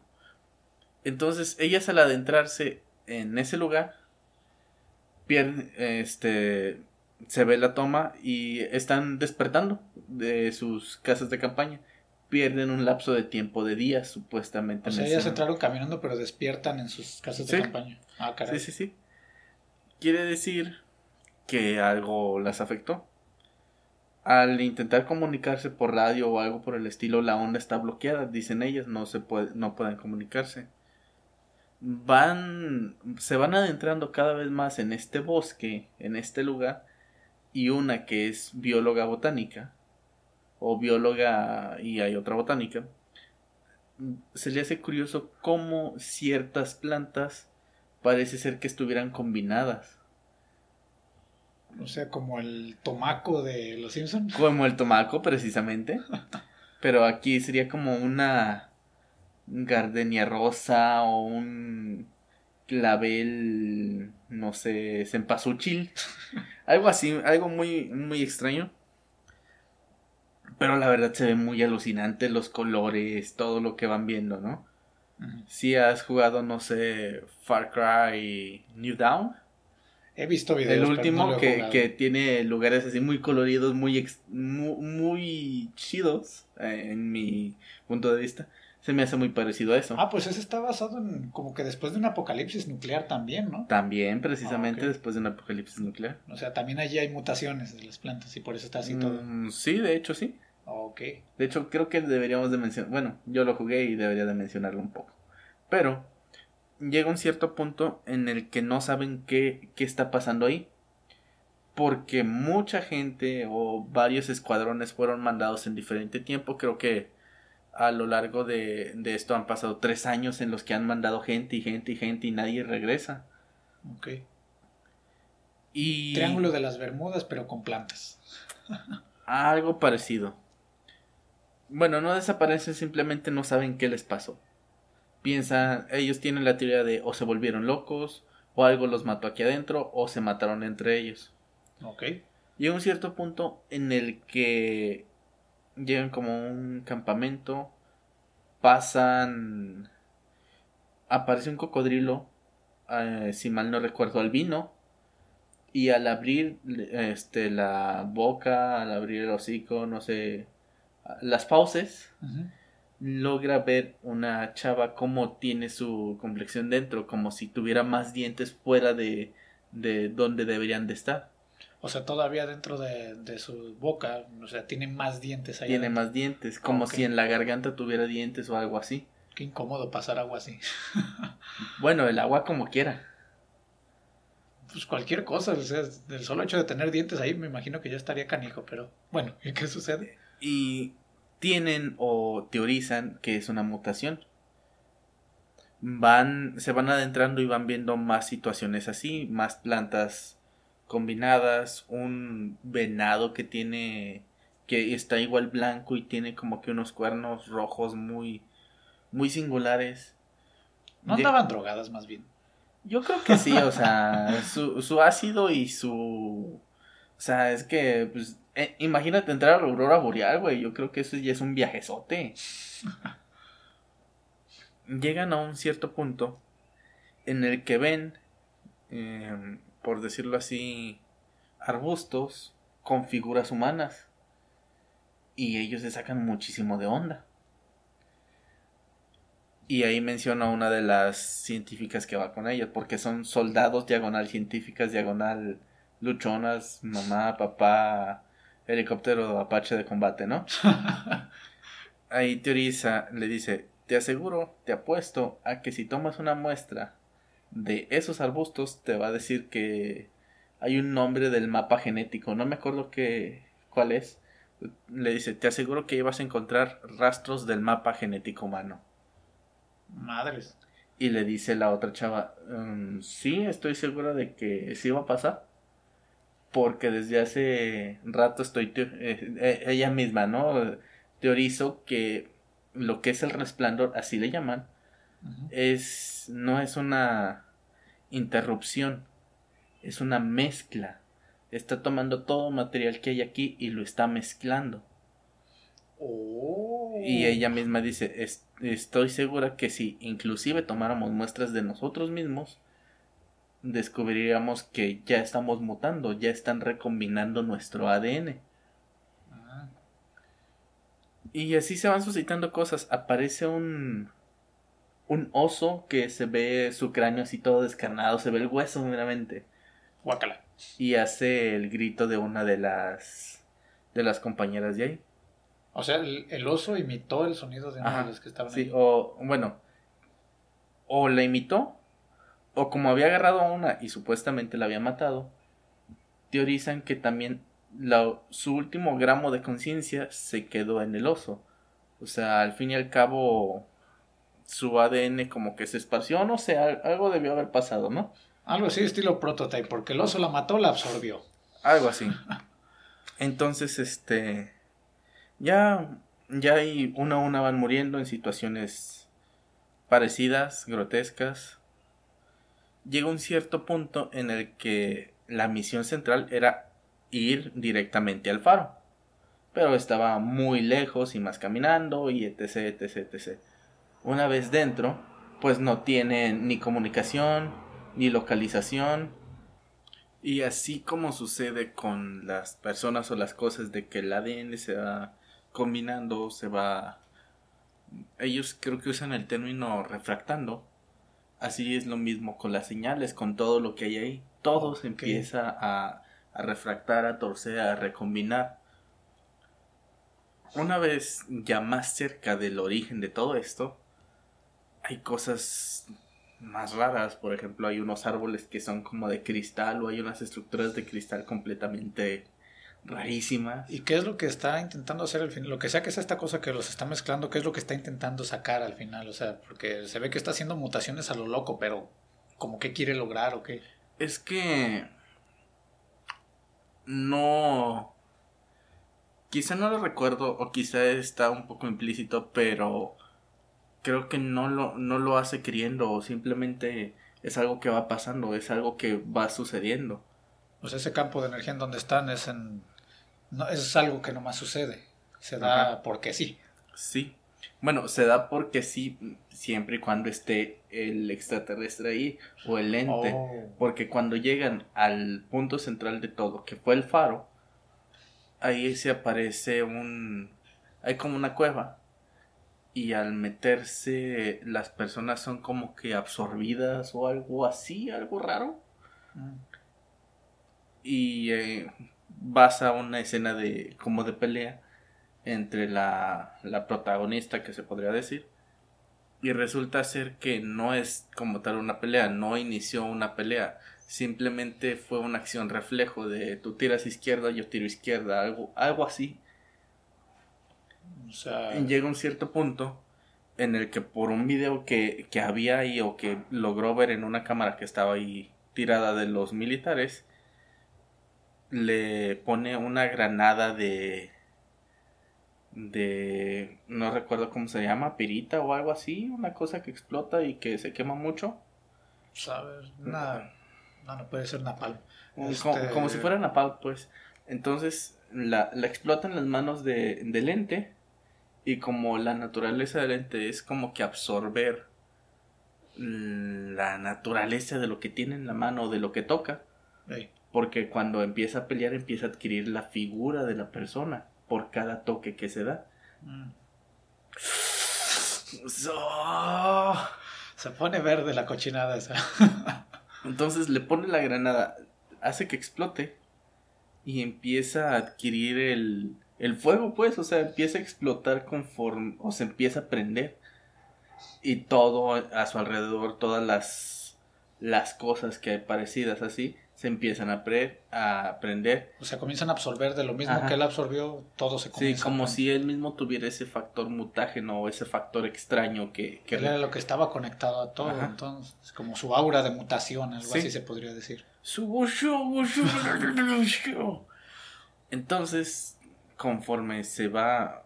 [1.03, 3.93] Entonces, ellas al adentrarse en ese lugar
[5.27, 6.81] pierde, este,
[7.27, 11.79] se ve la toma y están despertando de sus casas de campaña.
[12.29, 14.89] Pierden un lapso de tiempo de días, supuestamente.
[14.89, 17.99] O sea, ellas entraron caminando, pero despiertan en sus casas de campaña.
[18.17, 18.57] Ah, caray.
[18.57, 18.95] Sí, sí, sí.
[19.99, 20.77] Quiere decir
[21.45, 23.05] que algo las afectó.
[24.27, 28.61] Al intentar comunicarse por radio o algo por el estilo, la onda está bloqueada, dicen
[28.61, 29.21] ellas, no se
[29.55, 30.67] no pueden comunicarse
[31.79, 36.85] van, se van adentrando cada vez más en este bosque, en este lugar,
[37.53, 39.73] y una que es bióloga botánica,
[40.59, 42.87] o bióloga y hay otra botánica,
[44.33, 47.49] se le hace curioso cómo ciertas plantas
[48.03, 49.96] parece ser que estuvieran combinadas.
[51.81, 54.33] O sea, como el tomaco de los Simpsons.
[54.37, 55.99] Como el tomaco, precisamente.
[56.81, 58.69] Pero aquí sería como una
[59.47, 62.07] gardenia rosa o un
[62.67, 65.91] clavel, no sé, cempasúchil.
[66.65, 68.71] algo así, algo muy, muy extraño.
[70.59, 74.65] Pero la verdad se ve muy alucinante los colores, todo lo que van viendo, ¿no?
[75.47, 79.35] Si has jugado, no sé, Far Cry New Down.
[80.17, 80.83] He visto videos.
[80.83, 87.55] El último que, que, tiene lugares así muy coloridos, muy, muy, chidos, eh, en mi
[87.87, 88.47] punto de vista
[88.87, 89.95] se me hace muy parecido a eso.
[89.99, 93.65] Ah, pues ese está basado en como que después de un apocalipsis nuclear también, ¿no?
[93.67, 96.19] También, precisamente ah, después de un apocalipsis nuclear.
[96.29, 99.21] O sea, también allí hay mutaciones de las plantas y por eso está así todo.
[99.21, 100.39] Mm, sí, de hecho sí.
[100.63, 101.01] Ok.
[101.37, 104.79] De hecho, creo que deberíamos de mencionar, bueno, yo lo jugué y debería de mencionarlo
[104.79, 105.13] un poco.
[105.69, 106.05] Pero
[106.79, 110.67] llega un cierto punto en el que no saben qué, qué está pasando ahí.
[111.75, 116.57] Porque mucha gente o varios escuadrones fueron mandados en diferente tiempo.
[116.57, 117.11] Creo que
[117.77, 121.55] a lo largo de, esto han pasado tres años en los que han mandado gente
[121.55, 123.25] y gente y gente y nadie regresa.
[123.97, 124.07] Ok.
[125.73, 128.19] Triángulo de las Bermudas, pero con plantas.
[129.27, 130.35] algo parecido.
[131.69, 134.39] Bueno, no desaparecen, simplemente no saben qué les pasó.
[135.27, 138.23] Piensan, ellos tienen la teoría de o se volvieron locos,
[138.55, 141.33] o algo los mató aquí adentro, o se mataron entre ellos.
[141.83, 142.01] Ok.
[142.57, 145.05] Llega un cierto punto en el que
[145.75, 147.69] llegan como un campamento,
[148.61, 149.89] pasan,
[151.09, 152.29] aparece un cocodrilo,
[152.89, 154.71] eh, si mal no recuerdo, albino,
[155.73, 156.57] y al abrir
[156.93, 160.47] este, la boca, al abrir el hocico, no sé,
[161.19, 162.13] las fauces,
[162.99, 168.93] logra ver una chava como tiene su complexión dentro, como si tuviera más dientes fuera
[168.93, 169.33] de,
[169.71, 171.29] de donde deberían de estar.
[171.79, 175.69] O sea, todavía dentro de, su boca, o sea, tiene más dientes ahí.
[175.69, 179.05] Tiene más dientes, como si en la garganta tuviera dientes o algo así.
[179.35, 180.59] Qué incómodo pasar agua así.
[181.79, 183.05] bueno, el agua como quiera.
[184.71, 187.89] Pues cualquier cosa, o sea, el solo hecho de tener dientes ahí me imagino que
[187.89, 190.17] ya estaría canijo, pero bueno, ¿y qué sucede?
[190.41, 190.93] Y
[191.39, 194.23] tienen o teorizan que es una mutación.
[195.79, 200.39] Van, se van adentrando y van viendo más situaciones así, más plantas
[200.87, 204.23] combinadas, un venado que tiene
[204.65, 208.41] que está igual blanco y tiene como que unos cuernos rojos muy
[209.11, 210.15] muy singulares.
[211.03, 212.25] No andaban drogadas más bien.
[212.83, 216.59] Yo creo que sí, o sea, su, su ácido y su...
[217.17, 220.59] O sea, es que, pues, eh, imagínate entrar a la aurora boreal, güey.
[220.59, 222.33] Yo creo que eso ya es un viajezote.
[224.87, 226.39] Llegan a un cierto punto
[227.27, 228.17] en el que ven,
[228.89, 230.99] em, por decirlo así,
[231.59, 234.07] arbustos con figuras humanas.
[235.35, 237.25] Y ellos se sacan muchísimo de onda.
[239.67, 244.27] Y ahí menciona una de las científicas que va con ella, porque son soldados diagonal
[244.29, 245.59] científicas, diagonal
[246.01, 248.23] luchonas, mamá, papá,
[248.67, 250.45] helicóptero Apache de combate, ¿no?
[252.09, 256.95] ahí teoriza, le dice, te aseguro, te apuesto a que si tomas una muestra
[257.51, 260.09] de esos arbustos, te va a decir que
[260.59, 264.19] hay un nombre del mapa genético, no me acuerdo qué, cuál es.
[264.89, 268.81] Le dice, te aseguro que vas a encontrar rastros del mapa genético humano.
[269.89, 270.57] Madres.
[270.99, 275.05] Y le dice la otra chava, mm, sí, estoy segura de que sí va a
[275.05, 275.46] pasar.
[276.51, 280.77] Porque desde hace rato estoy, eh, eh, ella misma, ¿no?
[281.19, 282.29] Teorizo que
[282.73, 284.67] lo que es el resplandor, así le llaman,
[285.51, 287.45] es, no es una
[288.11, 289.03] interrupción,
[289.81, 291.01] es una mezcla.
[291.51, 294.83] Está tomando todo material que hay aquí y lo está mezclando.
[295.99, 296.99] Oh.
[297.03, 298.25] Y ella misma dice,
[298.61, 302.59] estoy segura que si inclusive tomáramos muestras de nosotros mismos,
[303.63, 308.39] descubriríamos que ya estamos mutando, ya están recombinando nuestro ADN.
[309.31, 309.67] Ah.
[311.33, 312.87] Y así se van suscitando cosas.
[312.91, 314.09] Aparece un
[315.07, 319.45] un oso que se ve su cráneo así todo descarnado, se ve el hueso meramente.
[320.03, 320.41] Guácala.
[320.77, 323.43] Y hace el grito de una de las
[323.93, 325.01] de las compañeras de ahí.
[325.73, 329.15] O sea, el, oso imitó el sonido de una de las que estaban sí, o
[329.21, 329.57] bueno,
[330.87, 331.79] o la imitó,
[332.57, 335.29] o como había agarrado a una y supuestamente la había matado,
[336.31, 337.41] teorizan que también
[338.29, 341.43] su último gramo de conciencia se quedó en el oso.
[342.01, 343.67] O sea, al fin y al cabo,
[344.45, 348.13] su ADN como que se esparció, no sé, algo debió haber pasado, ¿no?
[348.43, 351.21] Algo así, estilo prototype, porque el oso la mató, la absorbió.
[351.63, 352.09] Algo así.
[353.19, 354.53] Entonces, este
[355.39, 359.07] ya, ya hay una a una van muriendo en situaciones
[359.89, 361.56] parecidas, grotescas.
[362.89, 366.71] Llega un cierto punto en el que la misión central era
[367.11, 368.71] ir directamente al faro.
[369.53, 373.39] Pero estaba muy lejos y más caminando y etc, etc, etc.
[374.03, 374.99] Una vez dentro,
[375.41, 377.51] pues no tienen ni comunicación,
[377.95, 379.09] ni localización.
[380.21, 384.75] Y así como sucede con las personas o las cosas de que el ADN se
[384.75, 385.13] va
[385.51, 386.99] combinando, se va...
[388.19, 390.67] Ellos creo que usan el término refractando.
[391.39, 394.23] Así es lo mismo con las señales, con todo lo que hay ahí.
[394.41, 398.59] Todo se empieza a, a refractar, a torcer, a recombinar.
[400.55, 403.77] Una vez ya más cerca del origen de todo esto,
[404.83, 405.87] hay cosas
[406.39, 407.15] más raras.
[407.15, 410.85] Por ejemplo, hay unos árboles que son como de cristal o hay unas estructuras de
[410.85, 412.25] cristal completamente
[412.87, 413.65] rarísima.
[413.69, 415.49] ¿Y qué es lo que está intentando hacer al final?
[415.49, 417.59] Lo que sea que sea esta cosa que los está mezclando, ¿qué es lo que
[417.59, 419.07] está intentando sacar al final?
[419.07, 421.91] O sea, porque se ve que está haciendo mutaciones a lo loco, pero
[422.37, 423.61] ¿como qué quiere lograr o qué?
[423.99, 424.89] Es que
[426.85, 427.93] no
[429.29, 432.95] quizá no lo recuerdo o quizá está un poco implícito, pero
[433.83, 438.33] creo que no lo, no lo hace queriendo o simplemente es algo que va pasando,
[438.33, 440.03] es algo que va sucediendo.
[440.61, 442.63] Pues ese campo de energía en donde están es en
[443.31, 444.83] no, es algo que nomás sucede.
[445.19, 446.37] Se da porque sí.
[446.75, 447.15] Sí.
[447.61, 453.13] Bueno, se da porque sí, siempre y cuando esté el extraterrestre ahí o el ente.
[453.13, 453.49] Oh.
[453.57, 457.27] Porque cuando llegan al punto central de todo, que fue el faro,
[458.39, 460.29] ahí se aparece un.
[460.83, 461.79] hay como una cueva
[462.73, 468.61] y al meterse las personas son como que absorbidas o algo así, algo raro.
[469.15, 469.33] Mm.
[470.83, 471.71] Y eh,
[472.21, 474.61] vas a una escena de como de pelea
[475.25, 478.25] entre la, la protagonista que se podría decir
[479.21, 484.75] y resulta ser que no es como tal una pelea, no inició una pelea, simplemente
[484.75, 489.17] fue una acción reflejo de tú tiras izquierda, yo tiro izquierda, algo, algo así.
[491.09, 491.53] O sea...
[491.59, 492.79] Llega un cierto punto
[493.37, 497.03] en el que por un video que, que había ahí o que logró ver en
[497.03, 500.05] una cámara que estaba ahí tirada de los militares,
[501.49, 504.11] le pone una granada de
[505.57, 510.35] de no recuerdo cómo se llama, pirita o algo así, una cosa que explota y
[510.35, 511.37] que se quema mucho.
[512.13, 513.33] Sabes, nada,
[513.85, 514.77] no, no puede ser napalm.
[515.15, 516.89] Este, como, si fuera napalm, pues.
[517.25, 520.71] Entonces la, la explota en las manos de, del ente
[521.43, 524.65] y como la naturaleza del ente es como que absorber
[525.75, 529.41] la naturaleza de lo que tiene en la mano, de lo que toca.
[530.37, 534.83] Porque cuando empieza a pelear empieza a adquirir la figura de la persona por cada
[534.83, 535.65] toque que se da.
[536.03, 536.29] Mm.
[540.35, 541.95] Se pone verde la cochinada esa.
[543.03, 544.57] Entonces le pone la granada,
[545.01, 545.97] hace que explote
[546.85, 552.11] y empieza a adquirir el, el fuego, pues, o sea, empieza a explotar conforme, o
[552.11, 553.17] se empieza a prender.
[554.21, 556.95] Y todo a su alrededor, todas las,
[557.39, 561.73] las cosas que hay parecidas así, se empiezan a, pre a aprender.
[561.81, 564.77] O sea, comienzan a absorber de lo mismo que él absorbió, todo se comienza.
[564.77, 569.01] Sí, como si él mismo tuviera ese factor mutágeno o ese factor extraño que...
[569.07, 572.93] que él era lo que estaba conectado a todo, entonces, como su aura de mutación,
[572.93, 574.05] algo así se podría decir.
[574.21, 574.45] Su
[577.71, 578.59] Entonces,
[578.95, 580.43] conforme se va,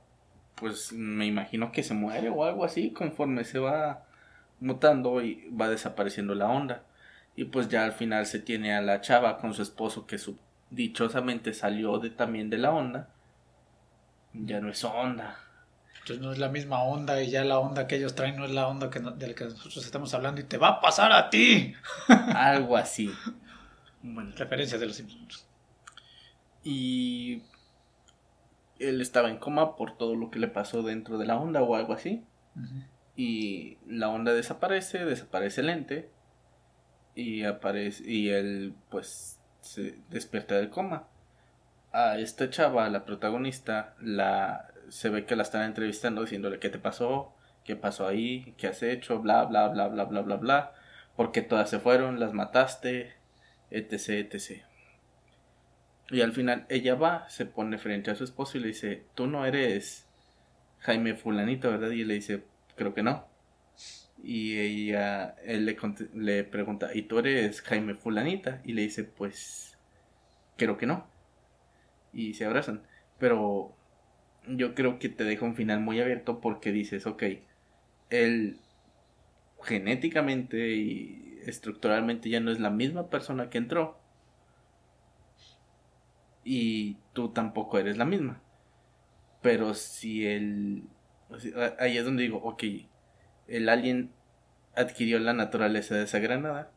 [0.55, 4.05] pues me imagino que se muere o algo así, conforme se va
[4.61, 6.83] mutando y va desapareciendo la onda.
[7.35, 10.37] Y pues ya al final se tiene a la chava con su esposo que su,
[10.69, 13.09] dichosamente salió de, también de la onda.
[14.33, 15.37] Ya no es onda.
[15.99, 18.51] Entonces no es la misma onda y ya la onda que ellos traen no es
[18.51, 21.29] la onda que de la que nosotros estamos hablando y te va a pasar a
[21.29, 21.73] ti.
[22.35, 23.11] Algo así.
[24.01, 25.47] Bueno, referencia de los Simpsons.
[26.63, 27.43] Y
[28.79, 31.75] él estaba en coma por todo lo que le pasó dentro de la onda o
[31.75, 32.23] algo así.
[33.15, 36.09] Y la onda desaparece, desaparece el ente
[37.21, 41.07] y aparece y él pues se despierta del coma.
[41.93, 46.79] A esta chava, la protagonista, la se ve que la están entrevistando diciéndole qué te
[46.79, 50.73] pasó, qué pasó ahí, qué has hecho, bla bla bla bla bla bla bla,
[51.15, 53.13] porque todas se fueron, las mataste,
[53.69, 54.63] etc etc.
[56.09, 59.27] Y al final ella va, se pone frente a su esposo y le dice, "Tú
[59.27, 60.07] no eres
[60.79, 62.43] Jaime fulanito, ¿verdad?" Y le dice,
[62.75, 63.27] "Creo que no."
[64.23, 65.77] Y ella, él le,
[66.13, 68.61] le pregunta, ¿y tú eres Jaime Fulanita?
[68.63, 69.77] Y le dice, pues,
[70.57, 71.07] creo que no.
[72.13, 72.83] Y se abrazan.
[73.19, 73.75] Pero
[74.47, 77.23] yo creo que te deja un final muy abierto porque dices, ok,
[78.09, 78.57] él
[79.63, 83.97] genéticamente y estructuralmente ya no es la misma persona que entró.
[86.43, 88.41] Y tú tampoco eres la misma.
[89.41, 90.83] Pero si él...
[91.79, 92.63] Ahí es donde digo, ok,
[93.51, 94.11] el alien
[94.75, 96.71] adquirió la naturaleza de esa granada.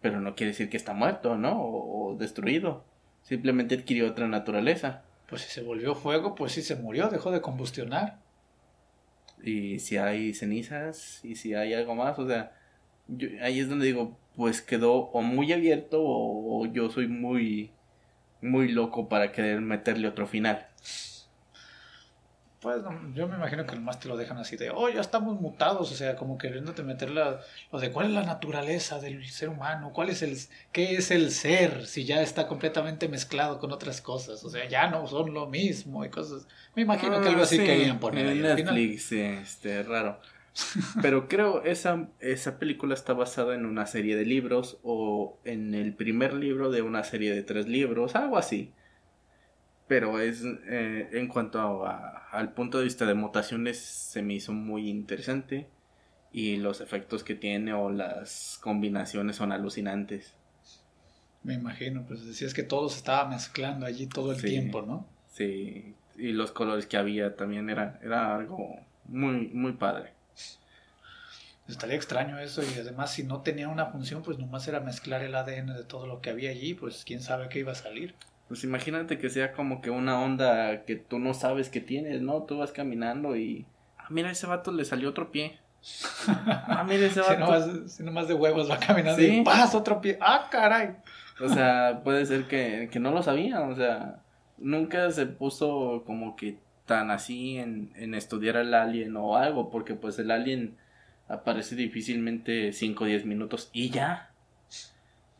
[0.00, 1.60] Pero no quiere decir que está muerto, ¿no?
[1.62, 2.84] O, destruido.
[3.22, 5.02] Simplemente adquirió otra naturaleza.
[5.28, 8.18] Pues si se volvió fuego, pues sí se murió, dejó de combustionar.
[9.42, 12.52] Y si hay cenizas, y si hay algo más, o sea,
[13.42, 17.72] ahí es donde digo, pues quedó o muy abierto o yo soy muy,
[18.42, 20.66] muy loco para querer meterle otro final.
[22.60, 22.82] Pues
[23.14, 25.94] yo me imagino que más te lo dejan así de, oh, ya estamos mutados, o
[25.94, 27.40] sea, como queriéndote meter la,
[27.72, 30.36] lo de cuál es la naturaleza del ser humano, cuál es el,
[30.70, 34.90] qué es el ser, si ya está completamente mezclado con otras cosas, o sea, ya
[34.90, 36.46] no son lo mismo y cosas.
[36.74, 38.26] Me imagino que algo así ah, querían poner.
[38.26, 40.20] En Netflix, sí, este, raro.
[41.00, 45.94] Pero creo esa esa película está basada en una serie de libros o en el
[45.94, 48.74] primer libro de una serie de tres libros, algo así
[49.90, 54.88] pero es eh, en cuanto al punto de vista de mutaciones se me hizo muy
[54.88, 55.66] interesante
[56.30, 60.36] y los efectos que tiene o las combinaciones son alucinantes.
[61.42, 65.08] Me imagino, pues decías que todo se estaba mezclando allí todo el tiempo, ¿no?
[65.32, 68.76] Sí, y los colores que había también era, era algo
[69.06, 70.12] muy, muy padre.
[71.66, 75.34] Estaría extraño eso y además si no tenía una función, pues nomás era mezclar el
[75.34, 78.14] ADN de todo lo que había allí, pues quién sabe qué iba a salir.
[78.50, 82.42] Pues imagínate que sea como que una onda que tú no sabes que tienes, ¿no?
[82.42, 83.64] Tú vas caminando y...
[83.96, 85.60] Ah, mira, ese vato le salió otro pie.
[86.26, 87.88] ah, mira, ese vato...
[87.88, 89.76] Si nomás, de huevos va caminando y ¡paz!
[89.76, 90.18] Otro pie.
[90.20, 90.96] ¡Ah, caray!
[91.40, 94.20] O sea, puede ser que, que no lo sabía, o sea...
[94.58, 99.94] Nunca se puso como que tan así en, en estudiar al alien o algo, porque
[99.94, 100.76] pues el alien
[101.28, 104.29] aparece difícilmente 5 o 10 minutos y ya.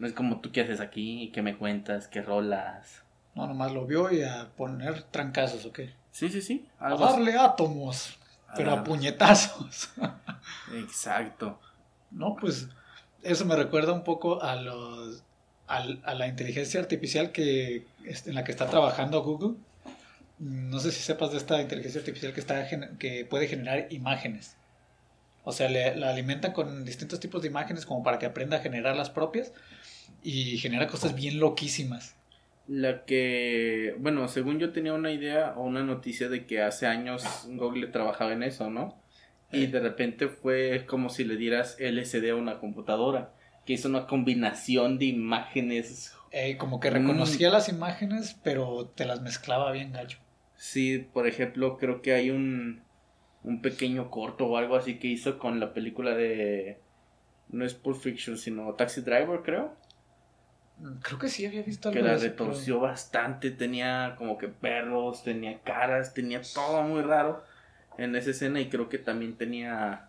[0.00, 3.02] No es como tú qué haces aquí, qué me cuentas, qué rolas.
[3.34, 5.92] No, nomás lo vio y a poner trancazos, ¿o qué?
[6.10, 6.66] Sí, sí, sí.
[6.78, 8.18] A darle átomos,
[8.56, 8.84] pero a ah.
[8.84, 9.90] puñetazos.
[10.74, 11.60] Exacto.
[12.10, 12.68] No, pues
[13.22, 15.22] eso me recuerda un poco a los
[15.66, 19.58] a, la inteligencia artificial que en la que está trabajando Google.
[20.38, 22.66] No sé si sepas de esta inteligencia artificial que está
[22.98, 24.56] que puede generar imágenes.
[25.44, 28.60] O sea, le, la alimentan con distintos tipos de imágenes como para que aprenda a
[28.60, 29.52] generar las propias
[30.22, 32.16] y genera cosas bien loquísimas.
[32.66, 37.24] La que, bueno, según yo tenía una idea o una noticia de que hace años
[37.48, 39.00] Google trabajaba en eso, ¿no?
[39.50, 39.66] Y eh.
[39.66, 43.32] de repente fue como si le dieras LCD a una computadora,
[43.66, 46.14] que hizo una combinación de imágenes.
[46.30, 50.18] Eh, como que reconocía las imágenes, pero te las mezclaba bien gacho.
[50.54, 52.82] Sí, por ejemplo, creo que hay un,
[53.42, 56.78] un pequeño corto o algo así que hizo con la película de...
[57.48, 59.74] No es Pulp Fiction, sino Taxi Driver, creo.
[61.02, 65.58] Creo que sí había visto algo Que la retorció bastante, tenía como que perros, tenía
[65.60, 67.44] caras, tenía todo muy raro
[67.98, 70.08] en esa escena y creo que también tenía...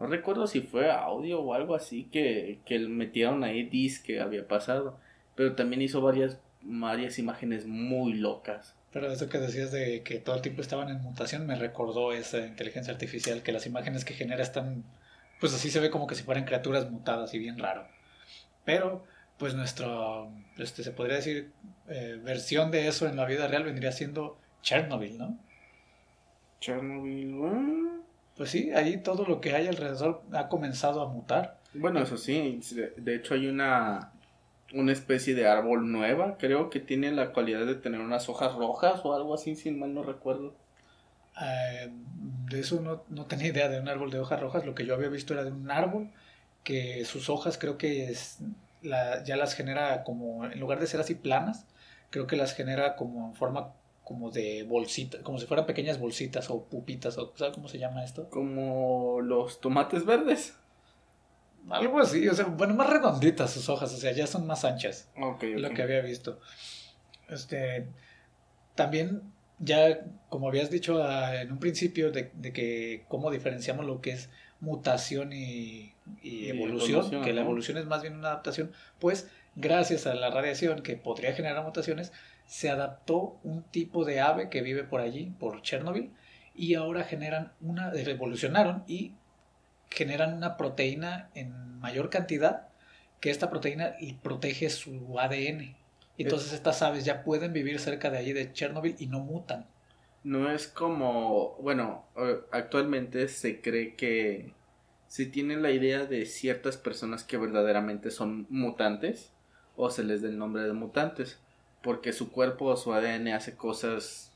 [0.00, 4.48] No recuerdo si fue audio o algo así que, que metieron ahí dis que había
[4.48, 4.98] pasado.
[5.36, 8.74] Pero también hizo varias, varias imágenes muy locas.
[8.92, 12.40] Pero eso que decías de que todo el tiempo estaban en mutación me recordó esa
[12.40, 14.84] inteligencia artificial, que las imágenes que genera están,
[15.38, 17.86] pues así se ve como que si fueran criaturas mutadas y bien raro.
[18.64, 19.04] Pero
[19.40, 19.88] pues nuestra,
[20.58, 21.50] este, se podría decir,
[21.88, 25.38] eh, versión de eso en la vida real vendría siendo Chernobyl, ¿no?
[26.60, 27.40] Chernobyl,
[28.36, 31.58] pues sí, ahí todo lo que hay alrededor ha comenzado a mutar.
[31.72, 32.60] Bueno, eso sí,
[32.98, 34.12] de hecho hay una,
[34.74, 39.00] una especie de árbol nueva, creo que tiene la cualidad de tener unas hojas rojas
[39.04, 40.54] o algo así, si mal no recuerdo.
[41.40, 41.90] Eh,
[42.50, 44.92] de eso no, no tenía idea de un árbol de hojas rojas, lo que yo
[44.94, 46.10] había visto era de un árbol
[46.62, 48.38] que sus hojas creo que es,
[48.82, 51.66] ya las genera como, en lugar de ser así planas,
[52.10, 53.74] creo que las genera como en forma
[54.04, 58.04] como de bolsitas, como si fueran pequeñas bolsitas o pupitas, o ¿sabes cómo se llama
[58.04, 58.28] esto?
[58.28, 60.56] Como los tomates verdes.
[61.68, 65.08] Algo así, o sea, bueno, más redonditas sus hojas, o sea, ya son más anchas.
[65.16, 66.40] Lo que había visto.
[67.28, 67.86] Este,
[68.74, 69.22] también,
[69.60, 74.10] ya como habías dicho ah, en un principio, de, de que cómo diferenciamos lo que
[74.12, 74.30] es
[74.60, 80.30] mutación y, evolución, que la evolución es más bien una adaptación, pues gracias a la
[80.30, 82.12] radiación que podría generar mutaciones,
[82.46, 86.10] se adaptó un tipo de ave que vive por allí, por Chernobyl,
[86.54, 89.12] y ahora generan una, evolucionaron y
[89.88, 92.68] generan una proteína en mayor cantidad,
[93.20, 95.76] que esta proteína protege su ADN.
[96.18, 99.66] Entonces estas aves ya pueden vivir cerca de allí de Chernobyl y no mutan
[100.22, 104.52] no es como, bueno, eh, actualmente se cree que
[105.08, 109.32] se tiene la idea de ciertas personas que verdaderamente son mutantes
[109.76, 111.40] o se les da el nombre de mutantes
[111.82, 114.32] porque su cuerpo o su ADN hace cosas,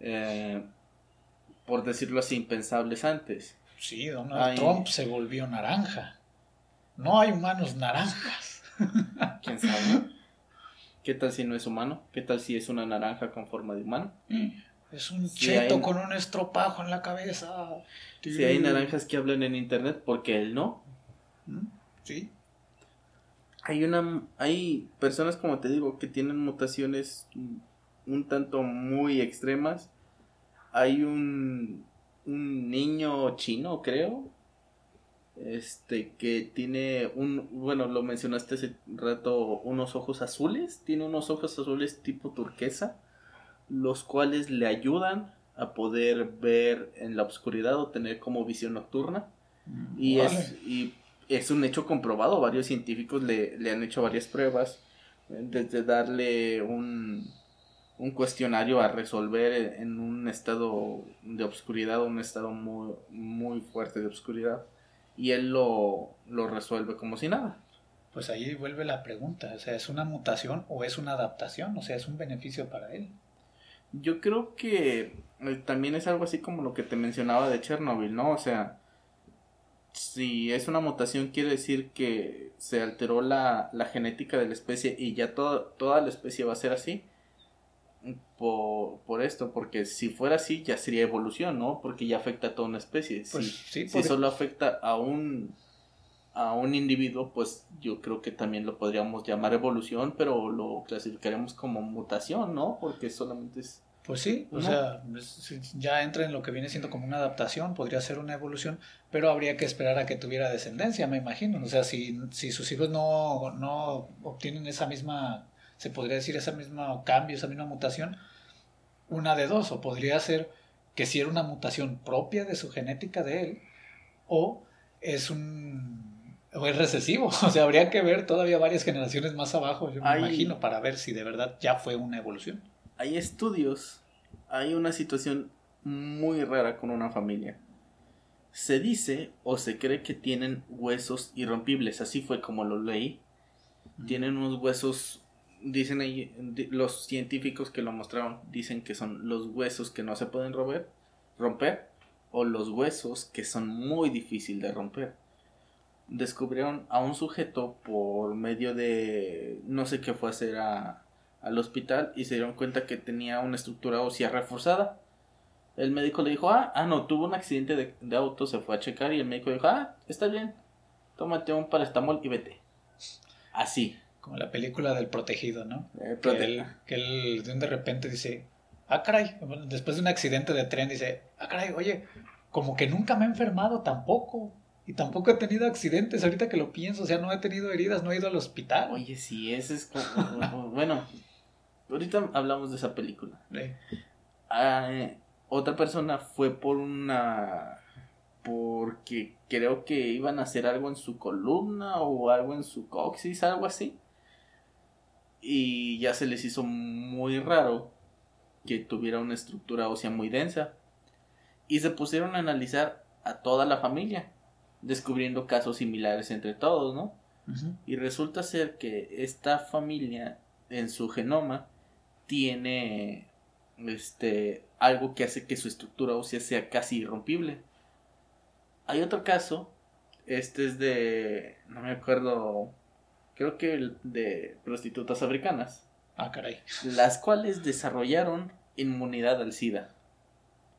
[0.00, 0.64] eh,
[1.66, 3.56] por decirlo así, impensables antes.
[3.78, 6.16] Sí, Donald Trump se volvió naranja.
[6.96, 8.62] No hay humanos naranjas.
[9.42, 10.10] ¿Quién sabe?
[11.02, 12.02] ¿Qué tal si no es humano?
[12.12, 14.12] ¿Qué tal si es una naranja con forma de humano?
[14.28, 14.50] Mm.
[14.92, 17.82] Es un cheto con un estropajo en la cabeza.
[18.22, 20.82] Si hay naranjas que hablan en internet, ¿por qué él no?
[21.46, 21.66] ¿Mm?
[22.04, 22.30] Sí.
[23.62, 27.26] Hay una hay personas como te digo que tienen mutaciones
[28.06, 29.90] un tanto muy extremas.
[30.72, 31.84] Hay un
[32.24, 34.30] un niño chino, creo,
[35.36, 41.58] este que tiene un bueno lo mencionaste hace rato unos ojos azules tiene unos ojos
[41.58, 43.00] azules tipo turquesa
[43.72, 49.24] los cuales le ayudan a poder ver en la oscuridad o tener como visión nocturna.
[49.64, 50.94] Mm, y, es, y
[51.28, 54.80] es un hecho comprobado, varios científicos le, han hecho varias pruebas,
[55.28, 57.30] desde darle un,
[57.96, 64.06] un cuestionario a resolver en un estado de obscuridad, un estado muy, muy fuerte de
[64.06, 64.62] obscuridad,
[65.16, 67.56] y él lo, lo resuelve como si nada.
[68.12, 71.78] Pues ahí vuelve la pregunta, o sea, ¿es una mutación o es una adaptación?
[71.78, 73.08] O sea, ¿es un beneficio para él?
[73.92, 78.14] Yo creo que eh, también es algo así como lo que te mencionaba de Chernobyl,
[78.14, 78.30] ¿no?
[78.32, 78.80] O sea,
[79.92, 84.96] si es una mutación quiere decir que se alteró la, la genética de la especie
[84.98, 87.04] y ya toda la especie va a ser así.
[88.36, 91.80] por, por esto, porque si fuera así ya sería evolución, ¿no?
[91.80, 93.22] Porque ya afecta a toda una especie.
[93.30, 95.54] Pues si, sí, si solo afecta a un
[96.34, 101.54] a un individuo, pues yo creo que también lo podríamos llamar evolución, pero lo clasificaremos
[101.54, 102.78] como mutación, ¿no?
[102.80, 104.62] Porque solamente es Pues sí, o ¿No?
[104.62, 105.02] sea,
[105.74, 108.80] ya entra en lo que viene siendo como una adaptación, podría ser una evolución,
[109.10, 111.62] pero habría que esperar a que tuviera descendencia, me imagino.
[111.62, 116.52] O sea, si, si sus hijos no, no obtienen esa misma, se podría decir, esa
[116.52, 118.16] misma cambio, esa misma mutación,
[119.08, 120.50] una de dos, o podría ser
[120.94, 123.62] que si era una mutación propia de su genética de él,
[124.26, 124.64] o
[125.00, 126.11] es un
[126.54, 130.08] o es recesivo, o sea, habría que ver todavía varias generaciones más abajo, yo me
[130.08, 132.62] Hay- imagino, para ver si de verdad ya fue una evolución.
[132.98, 134.02] hay estudios,
[134.48, 135.50] hay una situación
[135.84, 137.58] muy rara con una familia.
[138.52, 143.18] Se dice o se cree que tienen huesos irrompibles, así fue como lo leí.
[144.06, 145.24] Tienen unos huesos,
[145.62, 146.34] dicen ahí,
[146.70, 150.88] los científicos que lo mostraron, dicen que son los huesos que no se pueden romper,
[151.38, 151.88] romper
[152.30, 155.14] o los huesos que son muy difícil de romper.
[156.08, 161.02] Descubrieron a un sujeto por medio de, no sé qué fue a hacer a,
[161.40, 164.98] al hospital y se dieron cuenta que tenía una estructura ósea reforzada.
[165.76, 168.76] El médico le dijo, ah, ah, no, tuvo un accidente de, de auto, se fue
[168.76, 170.54] a checar y el médico dijo, ah, está bien,
[171.16, 172.60] tómate un paracetamol y vete.
[173.52, 173.98] Así.
[174.20, 175.88] Como la película del protegido, ¿no?
[176.00, 178.44] Eh, Que él, que él de un de repente dice,
[178.86, 179.36] ah, caray,
[179.66, 182.04] después de un accidente de tren dice, ah, caray, oye,
[182.50, 184.52] como que nunca me he enfermado tampoco.
[184.86, 188.02] Y tampoco he tenido accidentes, ahorita que lo pienso, o sea, no he tenido heridas,
[188.02, 188.90] no he ido al hospital.
[188.90, 190.70] Oye, sí, ese es como...
[190.70, 191.04] bueno,
[191.88, 193.40] ahorita hablamos de esa película.
[193.52, 193.76] Eh,
[194.54, 195.18] Ah, eh,
[195.48, 197.78] otra persona fue por una...
[198.42, 203.42] porque creo que iban a hacer algo en su columna o algo en su coxis,
[203.42, 203.98] algo así.
[205.40, 207.90] Y ya se les hizo muy raro
[208.66, 210.74] que tuviera una estructura ósea muy densa.
[211.66, 214.32] Y se pusieron a analizar a toda la familia,
[214.82, 217.14] descubriendo casos similares entre todos, ¿no?
[217.86, 220.38] Y resulta ser que esta familia
[220.70, 221.66] en su genoma
[222.26, 223.26] tiene
[223.78, 227.60] este algo que hace que su estructura ósea sea casi irrompible.
[228.86, 229.70] Hay otro caso,
[230.26, 232.72] este es de no me acuerdo,
[233.34, 236.58] creo que el de prostitutas africanas, Ah, caray.
[236.84, 239.94] las cuales desarrollaron inmunidad al SIDA.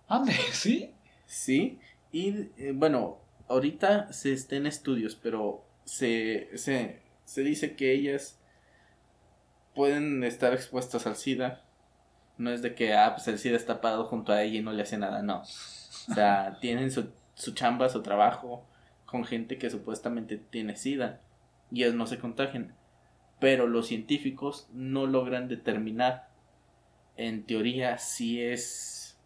[0.08, 0.94] Ande, ¿sí?
[1.26, 1.80] Sí,
[2.12, 3.18] y eh, bueno,
[3.48, 8.40] ahorita se está en estudios, pero se, se, se dice que ellas
[9.76, 11.62] pueden estar expuestas al SIDA.
[12.38, 14.72] No es de que, ah, pues el SIDA está parado junto a ella y no
[14.72, 15.42] le hace nada, no.
[15.42, 18.66] O sea, tienen su, su chamba, su trabajo
[19.06, 21.22] con gente que supuestamente tiene SIDA
[21.72, 22.76] y ellos no se contagian.
[23.40, 26.30] Pero los científicos no logran determinar,
[27.18, 29.20] en teoría, si es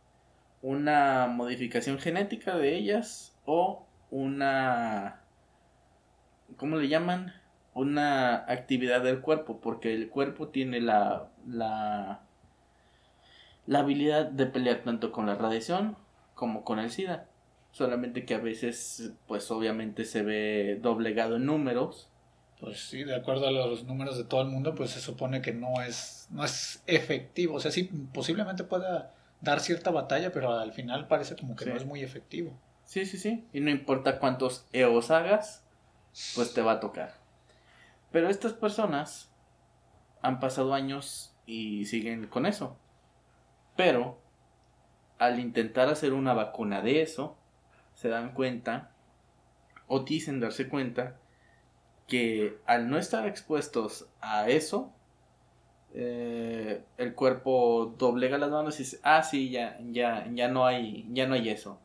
[0.61, 5.21] una modificación genética de ellas o una
[6.57, 7.33] ¿cómo le llaman?
[7.73, 12.21] una actividad del cuerpo porque el cuerpo tiene la la
[13.65, 15.95] la habilidad de pelear tanto con la radiación
[16.35, 17.25] como con el SIDA
[17.71, 22.09] solamente que a veces pues obviamente se ve doblegado en números
[22.59, 25.53] Pues sí, de acuerdo a los números de todo el mundo, pues se supone que
[25.53, 27.53] no es, no es efectivo.
[27.55, 31.69] O sea, sí, posiblemente pueda dar cierta batalla, pero al final parece como que Sí.
[31.69, 32.59] no es muy efectivo.
[32.87, 33.45] Sí, sí, sí.
[33.51, 35.61] Y no importa cuántos EOS hagas,
[36.35, 37.15] pues te va a tocar.
[38.13, 39.29] Pero estas personas
[40.21, 42.77] han pasado años y siguen con eso.
[43.75, 44.21] Pero
[45.19, 47.37] al intentar hacer una vacuna de eso,
[47.93, 48.91] se dan cuenta
[49.87, 51.17] o dicen darse cuenta
[52.07, 54.93] que al no estar expuestos a eso,
[55.93, 61.05] eh, el cuerpo doblega las manos y dice, ah, sí, ya, ya, ya no hay,
[61.11, 61.81] ya no hay eso.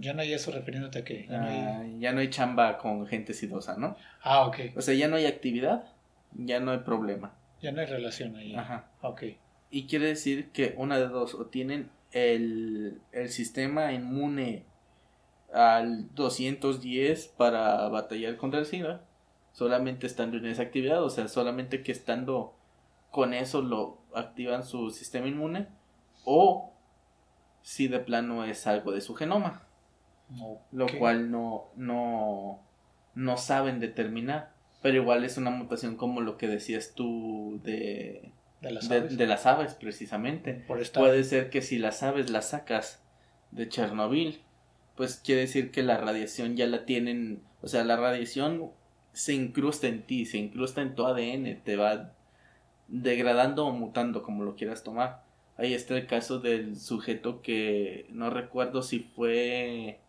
[0.00, 1.58] Ya no hay eso refiriéndote a que ya no hay...
[1.58, 3.96] Ah, ya no hay chamba con gente sidosa, ¿no?
[4.22, 4.58] Ah, ok.
[4.76, 5.84] O sea, ya no hay actividad,
[6.32, 7.34] ya no hay problema.
[7.60, 8.54] Ya no hay relación ahí.
[8.54, 8.86] Ajá.
[9.02, 9.24] Ok.
[9.70, 14.64] Y quiere decir que una de dos, o tienen el, el sistema inmune
[15.52, 19.02] al 210 para batallar contra el SIDA,
[19.52, 22.54] solamente estando en esa actividad, o sea, solamente que estando
[23.10, 25.68] con eso lo activan su sistema inmune,
[26.24, 26.72] o
[27.62, 29.62] si de plano es algo de su genoma.
[30.72, 32.60] Lo cual no, no,
[33.14, 34.52] no saben determinar.
[34.82, 39.16] Pero igual es una mutación como lo que decías tú de, De las de, aves.
[39.16, 40.54] de las aves, precisamente.
[40.66, 41.00] Por esta...
[41.00, 43.02] Puede ser que si las aves las sacas
[43.50, 44.42] de Chernobyl,
[44.96, 48.72] pues quiere decir que la radiación ya la tienen, o sea, la radiación
[49.12, 52.12] se incrusta en ti, se incrusta en tu ADN, te va
[52.88, 55.24] degradando o mutando como lo quieras tomar.
[55.56, 60.00] Ahí está el caso del sujeto que no recuerdo si fue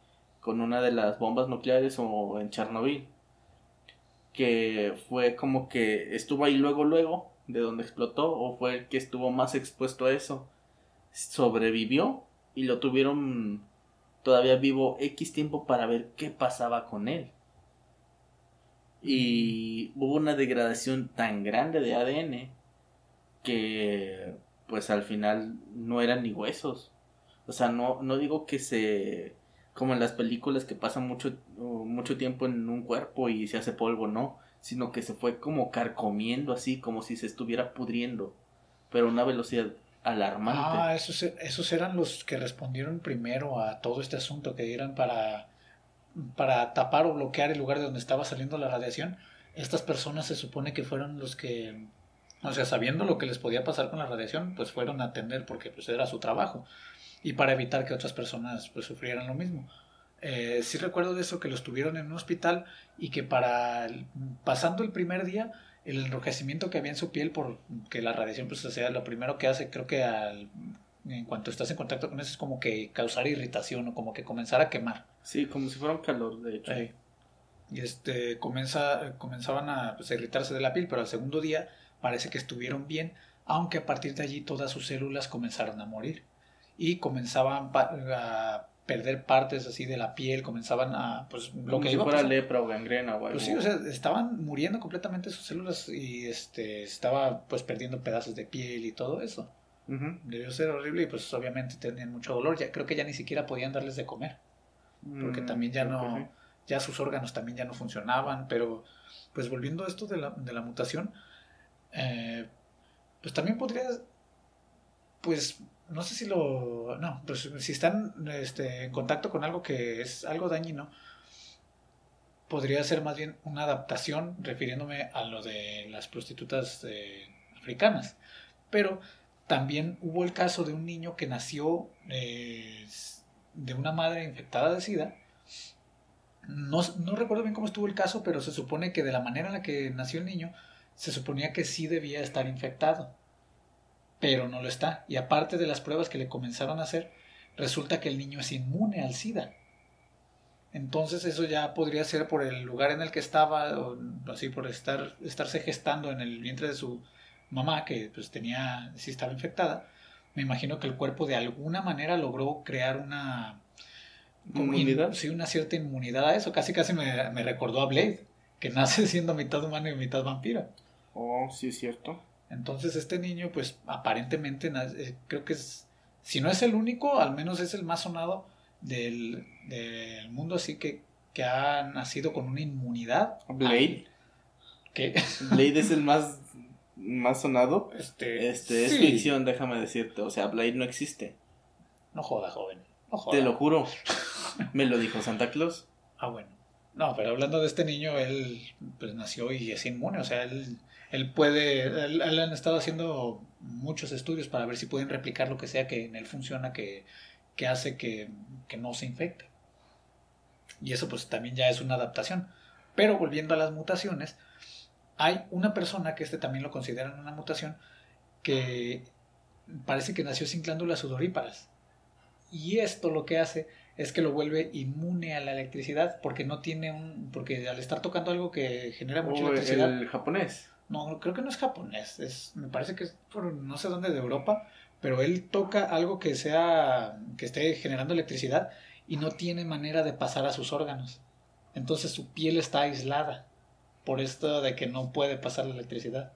[0.46, 3.08] con una de las bombas nucleares o en Chernobyl.
[4.32, 8.98] Que fue como que estuvo ahí luego, luego, de donde explotó, o fue el que
[8.98, 10.48] estuvo más expuesto a eso.
[11.12, 13.64] Sobrevivió y lo tuvieron
[14.22, 17.32] todavía vivo X tiempo para ver qué pasaba con él.
[19.02, 22.52] Y hubo una degradación tan grande de ADN
[23.42, 24.36] que
[24.68, 26.92] pues al final no eran ni huesos.
[27.48, 29.44] O sea, no, no digo que se...
[29.76, 33.74] como en las películas que pasan mucho, mucho tiempo en un cuerpo y se hace
[33.74, 34.40] polvo, no.
[34.62, 38.34] Sino que se fue como carcomiendo así, como si se estuviera pudriendo.
[38.90, 39.68] Pero a una velocidad
[40.04, 40.62] alarmante.
[40.64, 45.50] Ah, esos, esos eran los que respondieron primero a todo este asunto, que eran para,
[46.38, 49.18] para tapar o bloquear el lugar de donde estaba saliendo la radiación.
[49.56, 51.86] Estas personas se supone que fueron los que
[52.44, 55.46] o sea, sabiendo lo que les podía pasar con la radiación, pues fueron a atender
[55.46, 56.66] porque pues era su trabajo
[57.26, 59.68] y para evitar que otras personas pues sufrieran lo mismo.
[60.22, 62.66] Eh, sí recuerdo de eso que los tuvieron en un hospital
[63.00, 63.88] y que para
[64.44, 65.52] pasando el primer día
[65.86, 67.58] el enrojecimiento que había en su piel por
[67.90, 70.50] que la radiación pues o sea lo primero que hace creo que al,
[71.10, 74.24] en cuanto estás en contacto con eso es como que causar irritación o como que
[74.24, 75.08] comenzar a quemar.
[75.24, 76.74] Sí como si fuera un calor de hecho.
[77.72, 81.70] Y este comienza comenzaban a pues, irritarse de la piel pero al segundo día
[82.02, 83.14] parece que estuvieron bien,
[83.46, 86.24] aunque a partir de allí todas sus células comenzaron a morir
[86.78, 91.98] y comenzaban a perder partes así de la piel, comenzaban a pues lo que si
[91.98, 93.32] fuera lepra o gangrena o algo.
[93.32, 98.36] Pues sí, o sea, estaban muriendo completamente sus células y este estaba pues perdiendo pedazos
[98.36, 99.50] de piel y todo eso.
[99.88, 103.46] Debió ser horrible y pues obviamente tenían mucho dolor, ya creo que ya ni siquiera
[103.46, 104.38] podían darles de comer.
[105.22, 106.28] Porque mm, también ya no
[106.68, 108.84] ya sus órganos también ya no funcionaban, pero
[109.34, 111.14] pues volviendo a esto de la, de la mutación,
[111.92, 112.48] eh,
[113.22, 114.02] pues también podrías,
[115.22, 115.60] pues
[115.90, 120.26] no sé si lo, no, pues si están este, en contacto con algo que es
[120.26, 120.90] algo dañino,
[122.48, 127.28] podría ser más bien una adaptación, refiriéndome a lo de las prostitutas eh,
[127.58, 128.16] africanas.
[128.70, 129.00] Pero
[129.48, 132.88] también hubo el caso de un niño que nació eh,
[133.54, 135.16] de una madre infectada de SIDA.
[136.48, 139.48] No, no recuerdo bien cómo estuvo el caso, pero se supone que de la manera
[139.48, 140.54] en la que nació el niño,
[140.96, 143.16] se suponía que sí debía estar infectado,
[144.26, 145.06] pero no lo está.
[145.08, 147.12] Y aparte de las pruebas que le comenzaron a hacer,
[147.58, 149.54] resulta que el niño es inmune al SIDA.
[150.74, 153.96] Entonces eso ya podría ser por el lugar en el que estaba, o
[154.28, 157.04] así por estar, estarse gestando en el vientre de su
[157.52, 159.92] mamá, que pues tenía, sí estaba infectada.
[160.34, 163.62] Me imagino que el cuerpo de alguna manera logró crear una...
[164.56, 165.14] ¿Inmunidad?
[165.14, 166.52] sí, una cierta inmunidad a eso.
[166.52, 168.26] Casi casi me, me recordó a Blade,
[168.60, 170.68] que nace siendo mitad humano y mitad vampiro.
[171.14, 172.22] Oh, sí, es cierto.
[172.50, 175.88] Entonces este niño, pues aparentemente, eh, creo que es,
[176.22, 178.48] si no es el único, al menos es el más sonado
[178.82, 181.02] del, del mundo, así que,
[181.34, 183.40] que ha nacido con una inmunidad.
[183.48, 184.06] Blade.
[184.94, 185.22] ¿Qué?
[185.52, 186.40] Blade es el más,
[186.96, 187.90] más sonado.
[187.98, 190.22] Este, este es ficción, déjame decirte.
[190.22, 191.36] O sea, Blade no existe.
[192.14, 192.80] No joda, joven.
[193.32, 193.88] Te lo juro.
[194.74, 195.88] Me lo dijo Santa Claus.
[196.18, 196.50] Ah, bueno.
[196.94, 198.62] No, pero hablando de este niño, él
[199.00, 200.78] pues nació y es inmune, o sea, él
[201.16, 205.68] él puede, él, han estado haciendo muchos estudios para ver si pueden replicar lo que
[205.68, 207.06] sea que en él funciona, que,
[207.56, 208.30] que hace que,
[208.68, 209.46] que, no se infecte.
[210.82, 212.48] Y eso pues también ya es una adaptación.
[212.96, 214.36] Pero volviendo a las mutaciones,
[215.18, 217.78] hay una persona que este también lo consideran una mutación,
[218.44, 219.04] que
[219.86, 221.70] parece que nació sin glándulas sudoríparas.
[222.52, 226.60] Y esto lo que hace es que lo vuelve inmune a la electricidad porque no
[226.60, 231.34] tiene un porque al estar tocando algo que genera mucha electricidad el japonés no, creo
[231.34, 234.68] que no es japonés, es, me parece que es por no sé dónde de Europa,
[235.02, 238.70] pero él toca algo que sea, que esté generando electricidad
[239.08, 241.22] y no tiene manera de pasar a sus órganos.
[241.74, 243.46] Entonces su piel está aislada
[244.04, 246.34] por esto de que no puede pasar la electricidad.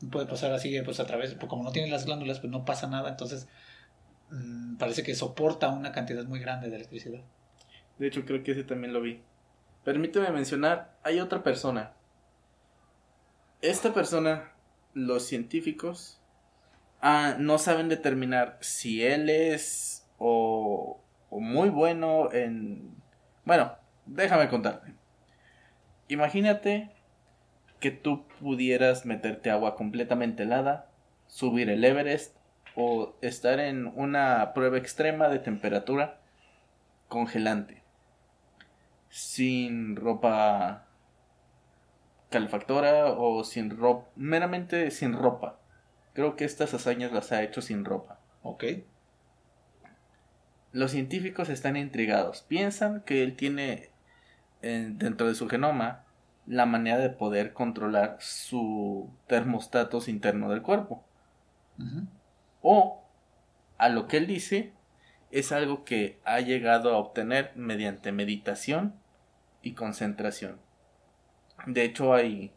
[0.00, 2.64] No puede pasar así, pues a través, pues como no tiene las glándulas, pues no
[2.64, 3.48] pasa nada, entonces
[4.30, 7.22] mm, parece que soporta una cantidad muy grande de electricidad.
[7.98, 9.22] De hecho, creo que ese también lo vi.
[9.84, 11.95] Permíteme mencionar, hay otra persona
[13.62, 14.52] esta persona,
[14.94, 16.20] los científicos,
[17.00, 21.00] ah, no saben determinar si él es o,
[21.30, 22.94] o muy bueno en...
[23.44, 23.72] Bueno,
[24.06, 24.94] déjame contarte.
[26.08, 26.90] Imagínate
[27.80, 30.90] que tú pudieras meterte agua completamente helada,
[31.26, 32.36] subir el Everest
[32.74, 36.20] o estar en una prueba extrema de temperatura
[37.08, 37.82] congelante,
[39.08, 40.85] sin ropa
[42.30, 45.58] calefactora o sin ropa, meramente sin ropa.
[46.12, 48.18] Creo que estas hazañas las ha hecho sin ropa.
[48.42, 48.64] Ok.
[50.72, 52.42] Los científicos están intrigados.
[52.42, 53.90] Piensan que él tiene
[54.62, 56.04] eh, dentro de su genoma
[56.46, 61.04] la manera de poder controlar su termostatus interno del cuerpo.
[62.62, 63.04] O,
[63.78, 64.72] a lo que él dice,
[65.30, 68.94] es algo que ha llegado a obtener mediante meditación
[69.60, 70.60] y concentración.
[71.66, 72.52] De hecho, hay,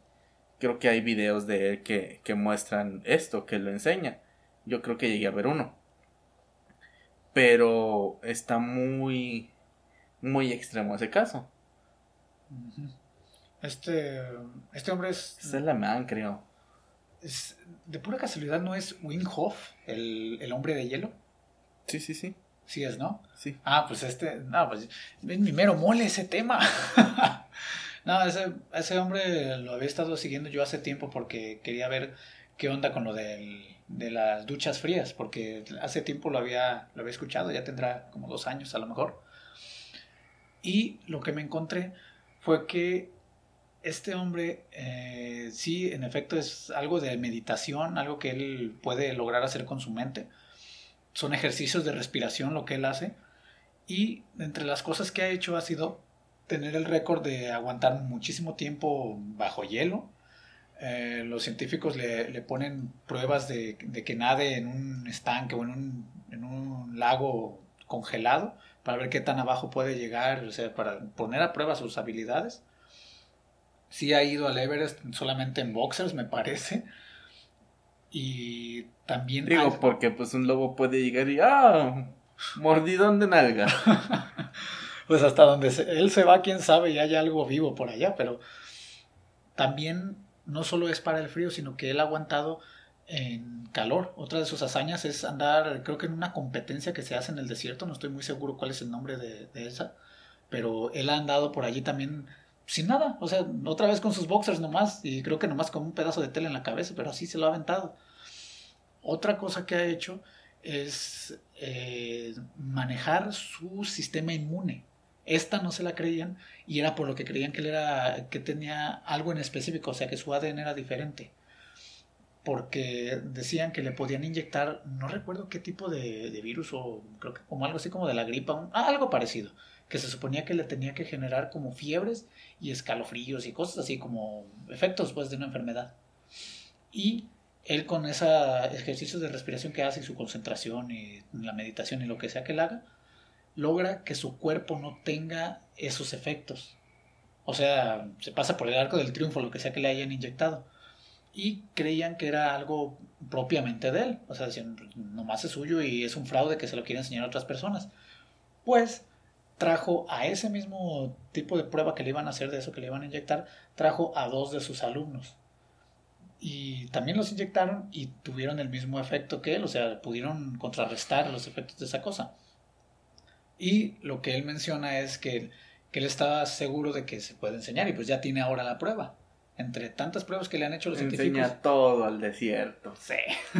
[0.60, 4.20] creo que hay videos de él que, que muestran esto, que lo enseña.
[4.66, 5.76] Yo creo que llegué a ver uno.
[7.34, 9.50] Pero está muy,
[10.22, 11.50] muy extremo ese caso.
[13.62, 14.22] Este,
[14.74, 15.38] este hombre es...
[15.40, 16.44] Es el alemán, creo.
[17.22, 21.12] Es, de pura casualidad, ¿no es Wim Hof, el, el hombre de hielo?
[21.88, 22.36] Sí, sí, sí.
[22.66, 23.24] Sí es, ¿no?
[23.36, 23.58] Sí.
[23.64, 24.88] Ah, pues este, no, pues
[25.28, 26.60] es mi mero mole ese tema.
[28.06, 32.16] no, ese, ese hombre lo había estado siguiendo yo hace tiempo porque quería ver
[32.58, 37.12] qué onda con lo de las duchas frías, porque hace tiempo lo había, lo había
[37.12, 39.22] escuchado, ya tendrá como dos años a lo mejor.
[40.62, 41.94] Y lo que me encontré
[42.42, 43.12] fue que
[43.82, 49.44] este hombre eh, sí, en efecto, es algo de meditación, algo que él puede lograr
[49.44, 50.28] hacer con su mente
[51.14, 53.14] son ejercicios de respiración lo que él hace.
[53.88, 56.00] Y entre las cosas que ha hecho ha sido
[56.50, 60.10] tener el récord de aguantar muchísimo tiempo bajo hielo.
[60.82, 66.10] Eh, los científicos le, ponen pruebas de, que nade en un estanque o en un,
[66.32, 71.42] en un, lago congelado para ver qué tan abajo puede llegar, o sea, para poner
[71.42, 72.64] a prueba sus habilidades.
[73.90, 76.84] Sí ha ido al Everest solamente en boxers, me parece.
[78.12, 79.46] Y también...
[79.46, 81.40] Digo, porque pues un lobo puede llegar y...
[81.40, 82.10] ¡Ah!
[82.56, 83.68] Mordidón de nalga.
[85.10, 88.40] pues hasta donde él se va, quién sabe, y hay algo vivo por allá, pero
[89.56, 92.60] también no solo es para el frío, sino que él ha aguantado
[93.08, 94.14] en calor.
[94.18, 97.40] Otra de sus hazañas es andar, creo que en una competencia que se hace en
[97.40, 99.96] el desierto, no estoy muy seguro cuál es el nombre de, de esa,
[100.48, 102.28] pero él ha andado por allí también
[102.68, 105.82] sin nada, o sea, otra vez con sus boxers nomás, y creo que nomás con
[105.82, 107.96] un pedazo de tela en la cabeza, pero así se lo ha aventado.
[109.02, 110.22] Otra cosa que ha hecho
[110.62, 114.86] es eh, manejar su sistema inmune.
[115.26, 118.40] Esta no se la creían y era por lo que creían que él era que
[118.40, 121.32] tenía algo en específico, o sea que su ADN era diferente.
[122.44, 127.42] Porque decían que le podían inyectar, no recuerdo qué tipo de, virus o creo que
[127.44, 129.52] como algo así como de la gripa, algo parecido
[129.90, 132.28] que se suponía que le tenía que generar como fiebres
[132.62, 135.94] y escalofríos y cosas así como efectos pues de una enfermedad.
[136.92, 137.26] Y
[137.66, 142.06] él con esos ejercicios de respiración que hace y su concentración y la meditación y
[142.06, 142.84] lo que sea que él haga,
[143.60, 146.78] logra que su cuerpo no tenga esos efectos.
[147.46, 150.12] O sea, se pasa por el arco del triunfo, lo que sea que le hayan
[150.12, 150.66] inyectado.
[151.34, 152.98] Y creían que era algo
[153.30, 154.20] propiamente de él.
[154.28, 154.48] O sea,
[154.96, 157.90] nomás es suyo y es un fraude que se lo quiere enseñar a otras personas.
[158.64, 159.06] Pues
[159.58, 162.80] trajo a ese mismo tipo de prueba que le iban a hacer de eso que
[162.80, 163.46] le iban a inyectar,
[163.76, 165.36] trajo a dos de sus alumnos.
[166.40, 171.30] Y también los inyectaron y tuvieron el mismo efecto que él, o sea, pudieron contrarrestar
[171.30, 172.36] los efectos de esa cosa.
[173.60, 175.52] Y lo que él menciona es que,
[175.92, 178.80] que él estaba seguro de que se puede enseñar y pues ya tiene ahora la
[178.80, 179.16] prueba.
[179.58, 181.62] Entre tantas pruebas que le han hecho los Enseña científicos.
[181.62, 182.94] todo al desierto.
[182.98, 183.16] Sí.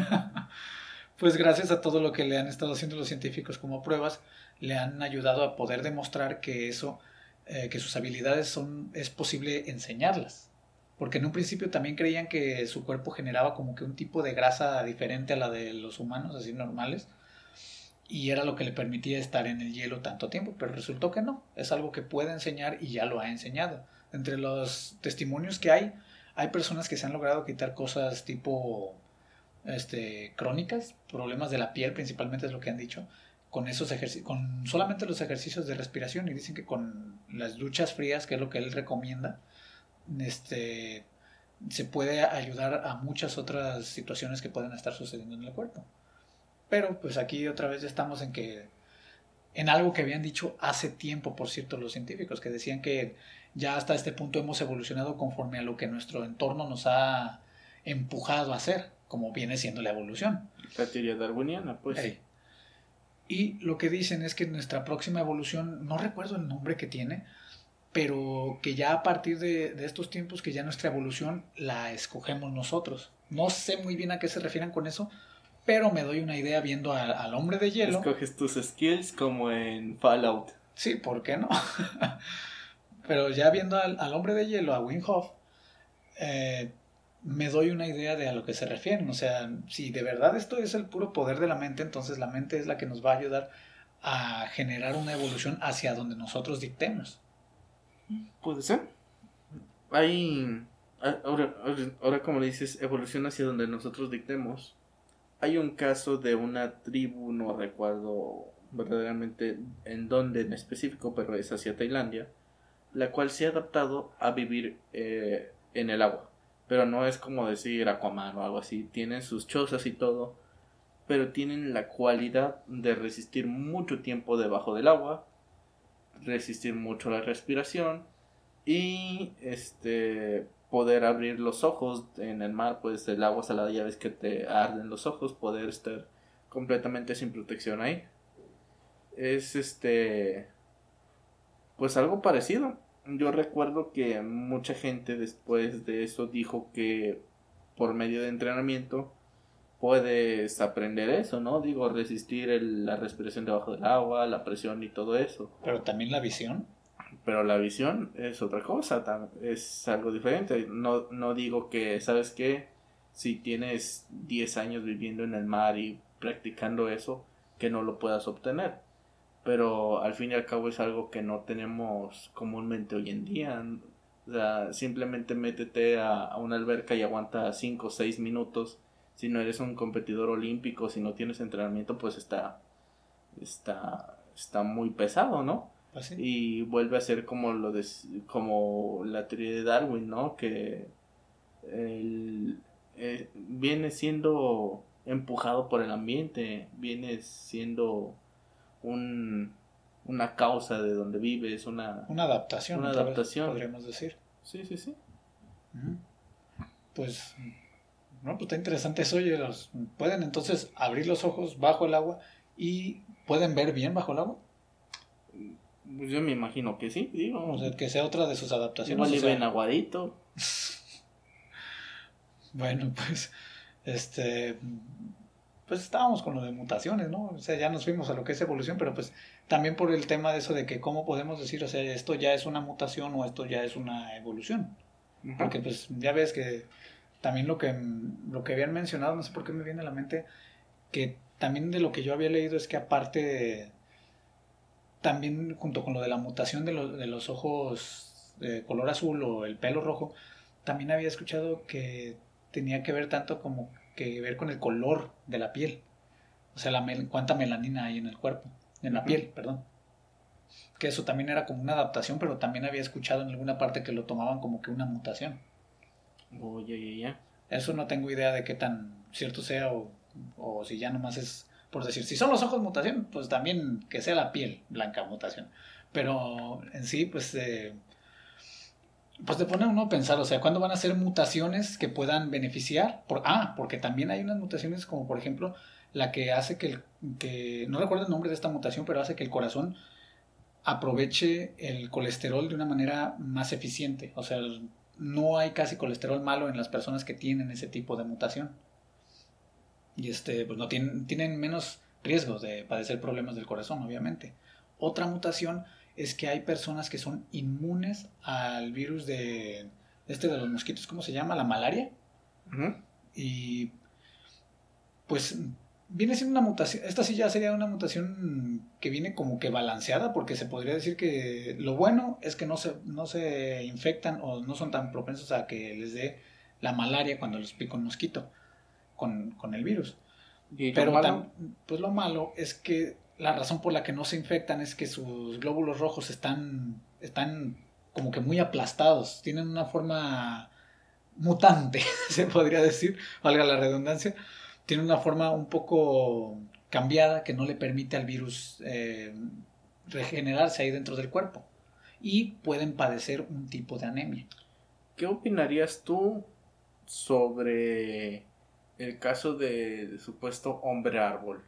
[1.18, 4.22] pues gracias a todo lo que le han estado haciendo los científicos como pruebas,
[4.62, 7.00] le han ayudado a poder demostrar que eso,
[7.46, 10.50] eh, que sus habilidades son, es posible enseñarlas.
[10.98, 14.34] Porque en un principio también creían que su cuerpo generaba como que un tipo de
[14.34, 17.10] grasa diferente a la de los humanos, así normales,
[18.10, 21.22] y era lo que le permitía estar en el hielo tanto tiempo, pero resultó que
[21.22, 23.86] no, es algo que puede enseñar y ya lo ha enseñado.
[24.12, 25.94] Entre los testimonios que hay,
[26.34, 28.96] hay personas que se han logrado quitar cosas tipo
[29.64, 33.08] este, crónicas, problemas de la piel principalmente es lo que han dicho,
[33.52, 33.94] con esos
[34.24, 38.42] con solamente los ejercicios de respiración y dicen que con las duchas frías, que es
[38.42, 39.40] lo que él recomienda,
[40.20, 41.06] este
[41.70, 45.86] se puede ayudar a muchas otras situaciones que pueden estar sucediendo en el cuerpo.
[46.70, 48.66] Pero pues aquí otra vez estamos en que
[49.56, 53.16] en algo que habían dicho hace tiempo, por cierto, los científicos, que decían que
[53.56, 57.42] ya hasta este punto hemos evolucionado conforme a lo que nuestro entorno nos ha
[57.84, 60.50] empujado a hacer, como viene siendo la evolución.
[60.78, 62.18] La teoría darwiniana, pues.
[63.28, 67.26] Y lo que dicen es que nuestra próxima evolución, no recuerdo el nombre que tiene,
[67.92, 73.12] pero que ya a partir de, estos tiempos, que ya nuestra evolución la escogemos nosotros.
[73.30, 75.10] No sé muy bien a qué se refieren con eso,
[75.66, 78.00] pero me doy una idea viendo al hombre de hielo.
[78.00, 80.52] Escoges tus skills como en Fallout.
[80.74, 81.50] Sí, ¿por qué no?
[83.08, 85.32] pero ya viendo al, hombre de hielo, a Wim Hof,
[86.20, 86.72] eh,
[87.24, 89.10] me doy una idea de a lo que se refieren.
[89.10, 92.28] O sea, si de verdad esto es el puro poder de la mente, entonces la
[92.28, 93.52] mente es la que nos va a ayudar
[94.02, 97.20] a generar una evolución hacia donde nosotros dictemos.
[98.42, 98.82] Puede ser.
[99.92, 100.64] Hay.
[101.02, 101.56] Ahora,
[102.02, 104.76] ahora, como le dices, evolución hacia donde nosotros dictemos.
[105.42, 111.52] Hay un caso de una tribu, no recuerdo verdaderamente en dónde en específico, pero es
[111.52, 112.28] hacia Tailandia,
[112.94, 116.30] la cual se ha adaptado a vivir eh, en el agua.
[116.68, 118.84] Pero no es como decir Aquaman o algo así.
[118.92, 120.36] Tienen sus chozas y todo,
[121.08, 125.26] pero tienen la cualidad de resistir mucho tiempo debajo del agua,
[126.22, 128.04] resistir mucho la respiración
[128.66, 133.98] y este poder abrir los ojos en el mar, pues el agua salada ya ves
[133.98, 136.08] que te arden los ojos, poder estar
[136.50, 138.04] completamente sin protección ahí.
[139.18, 140.48] Es este
[141.78, 142.78] pues algo parecido.
[143.06, 147.22] Yo recuerdo que mucha gente después de eso dijo que
[147.76, 149.14] por medio de entrenamiento
[149.80, 151.62] puedes aprender eso, ¿no?
[151.62, 155.50] Digo, resistir la respiración debajo del agua, la presión y todo eso.
[155.64, 156.68] Pero también la visión.
[157.26, 160.68] Pero la visión es otra cosa, es algo diferente.
[160.70, 162.68] No, no digo que, ¿sabes qué?
[163.12, 167.26] Si tienes 10 años viviendo en el mar y practicando eso,
[167.58, 168.76] que no lo puedas obtener.
[169.44, 173.64] Pero al fin y al cabo es algo que no tenemos comúnmente hoy en día.
[174.28, 178.80] O sea, simplemente métete a, una alberca y aguanta 5 o 6 minutos
[179.16, 182.62] si no eres un competidor olímpico, si no tienes entrenamiento, pues está,
[183.42, 185.72] está, está muy pesado, ¿no?
[186.08, 187.86] Pues y vuelve a ser como lo de,
[188.28, 190.36] como la teoría de Darwin, ¿no?
[190.36, 190.88] Que
[191.72, 192.60] el,
[192.96, 198.16] eh, viene siendo empujado por el ambiente, viene siendo
[198.82, 199.54] un,
[200.06, 202.80] una causa de donde vives, una, una adaptación.
[202.80, 203.50] Una adaptación.
[203.50, 204.16] Podríamos decir.
[204.44, 204.96] Sí, sí, sí.
[206.94, 207.36] Pues
[208.24, 209.18] no, pues está interesante eso.
[209.18, 212.20] Oye, los, pueden entonces abrir los ojos bajo el agua
[212.58, 214.38] y pueden ver bien bajo el agua.
[215.98, 217.52] Pues yo me imagino que sí, digo.
[217.52, 219.12] O sea, que sea otra de sus adaptaciones.
[219.12, 220.16] Igual ven aguadito.
[222.54, 223.32] bueno, pues,
[223.86, 224.56] este,
[225.68, 227.28] pues estábamos con lo de mutaciones, ¿no?
[227.28, 229.14] O sea, ya nos fuimos a lo que es evolución, pero pues
[229.48, 232.34] también por el tema de eso de que cómo podemos decir, o sea, esto ya
[232.34, 234.76] es una mutación o esto ya es una evolución.
[235.38, 236.66] Porque pues ya ves que
[237.22, 237.76] también lo que,
[238.32, 240.26] lo que habían mencionado, no sé por qué me viene a la mente,
[240.92, 243.72] que también de lo que yo había leído es que aparte,
[245.02, 249.46] también junto con lo de la mutación de, de los ojos de color azul o
[249.46, 250.14] el pelo rojo,
[250.64, 252.18] también había escuchado que
[252.52, 255.82] tenía que ver tanto como que ver con el color de la piel.
[256.56, 258.50] O sea, la cuánta melanina hay en el cuerpo,
[258.82, 259.64] en la piel, perdón.
[260.78, 263.92] Que eso también era como una adaptación, pero también había escuchado en alguna parte que
[263.92, 265.40] lo tomaban como que una mutación.
[266.42, 267.20] Oh, ya, ya, ya.
[267.50, 269.92] Eso no tengo idea de qué tan cierto sea o,
[270.38, 274.02] o si ya nomás es por decir, si son los ojos mutación, pues también que
[274.02, 275.48] sea la piel blanca mutación.
[275.92, 277.74] Pero en sí, pues, eh,
[279.26, 282.32] pues te pone uno a pensar, o sea, ¿cuándo van a ser mutaciones que puedan
[282.32, 283.04] beneficiar?
[283.08, 285.56] Por, ah, porque también hay unas mutaciones como por ejemplo
[285.94, 286.84] la que hace que, el,
[287.18, 289.76] que, no recuerdo el nombre de esta mutación, pero hace que el corazón
[290.64, 294.12] aproveche el colesterol de una manera más eficiente.
[294.16, 294.40] O sea,
[294.98, 298.52] no hay casi colesterol malo en las personas que tienen ese tipo de mutación.
[300.00, 304.34] Y este, pues no tienen, tienen menos riesgos de padecer problemas del corazón, obviamente.
[304.78, 305.66] Otra mutación
[305.98, 309.68] es que hay personas que son inmunes al virus de
[310.08, 311.36] este de los mosquitos, ¿cómo se llama?
[311.36, 311.90] La malaria.
[313.14, 313.72] Y
[315.06, 315.38] pues
[315.90, 320.14] viene siendo una mutación, esta sí ya sería una mutación que viene como que balanceada,
[320.14, 324.40] porque se podría decir que lo bueno es que no se, no se infectan o
[324.40, 326.22] no son tan propensos a que les dé
[326.62, 328.32] la malaria cuando les pica un mosquito
[329.00, 329.98] con, el virus.
[330.56, 331.32] Pero
[331.66, 334.88] pues lo malo es que la razón por la que no se infectan es que
[334.88, 337.58] sus glóbulos rojos están, están
[337.94, 340.50] como que muy aplastados, tienen una forma
[341.18, 344.16] mutante, se podría decir, valga la redundancia,
[344.66, 346.38] tiene una forma un poco
[346.70, 349.14] cambiada que no le permite al virus eh,
[349.88, 351.44] regenerarse ahí dentro del cuerpo
[352.02, 354.28] y pueden padecer un tipo de anemia.
[354.96, 356.24] ¿Qué opinarías tú
[356.86, 358.24] sobre
[358.80, 361.44] el caso del supuesto hombre árbol?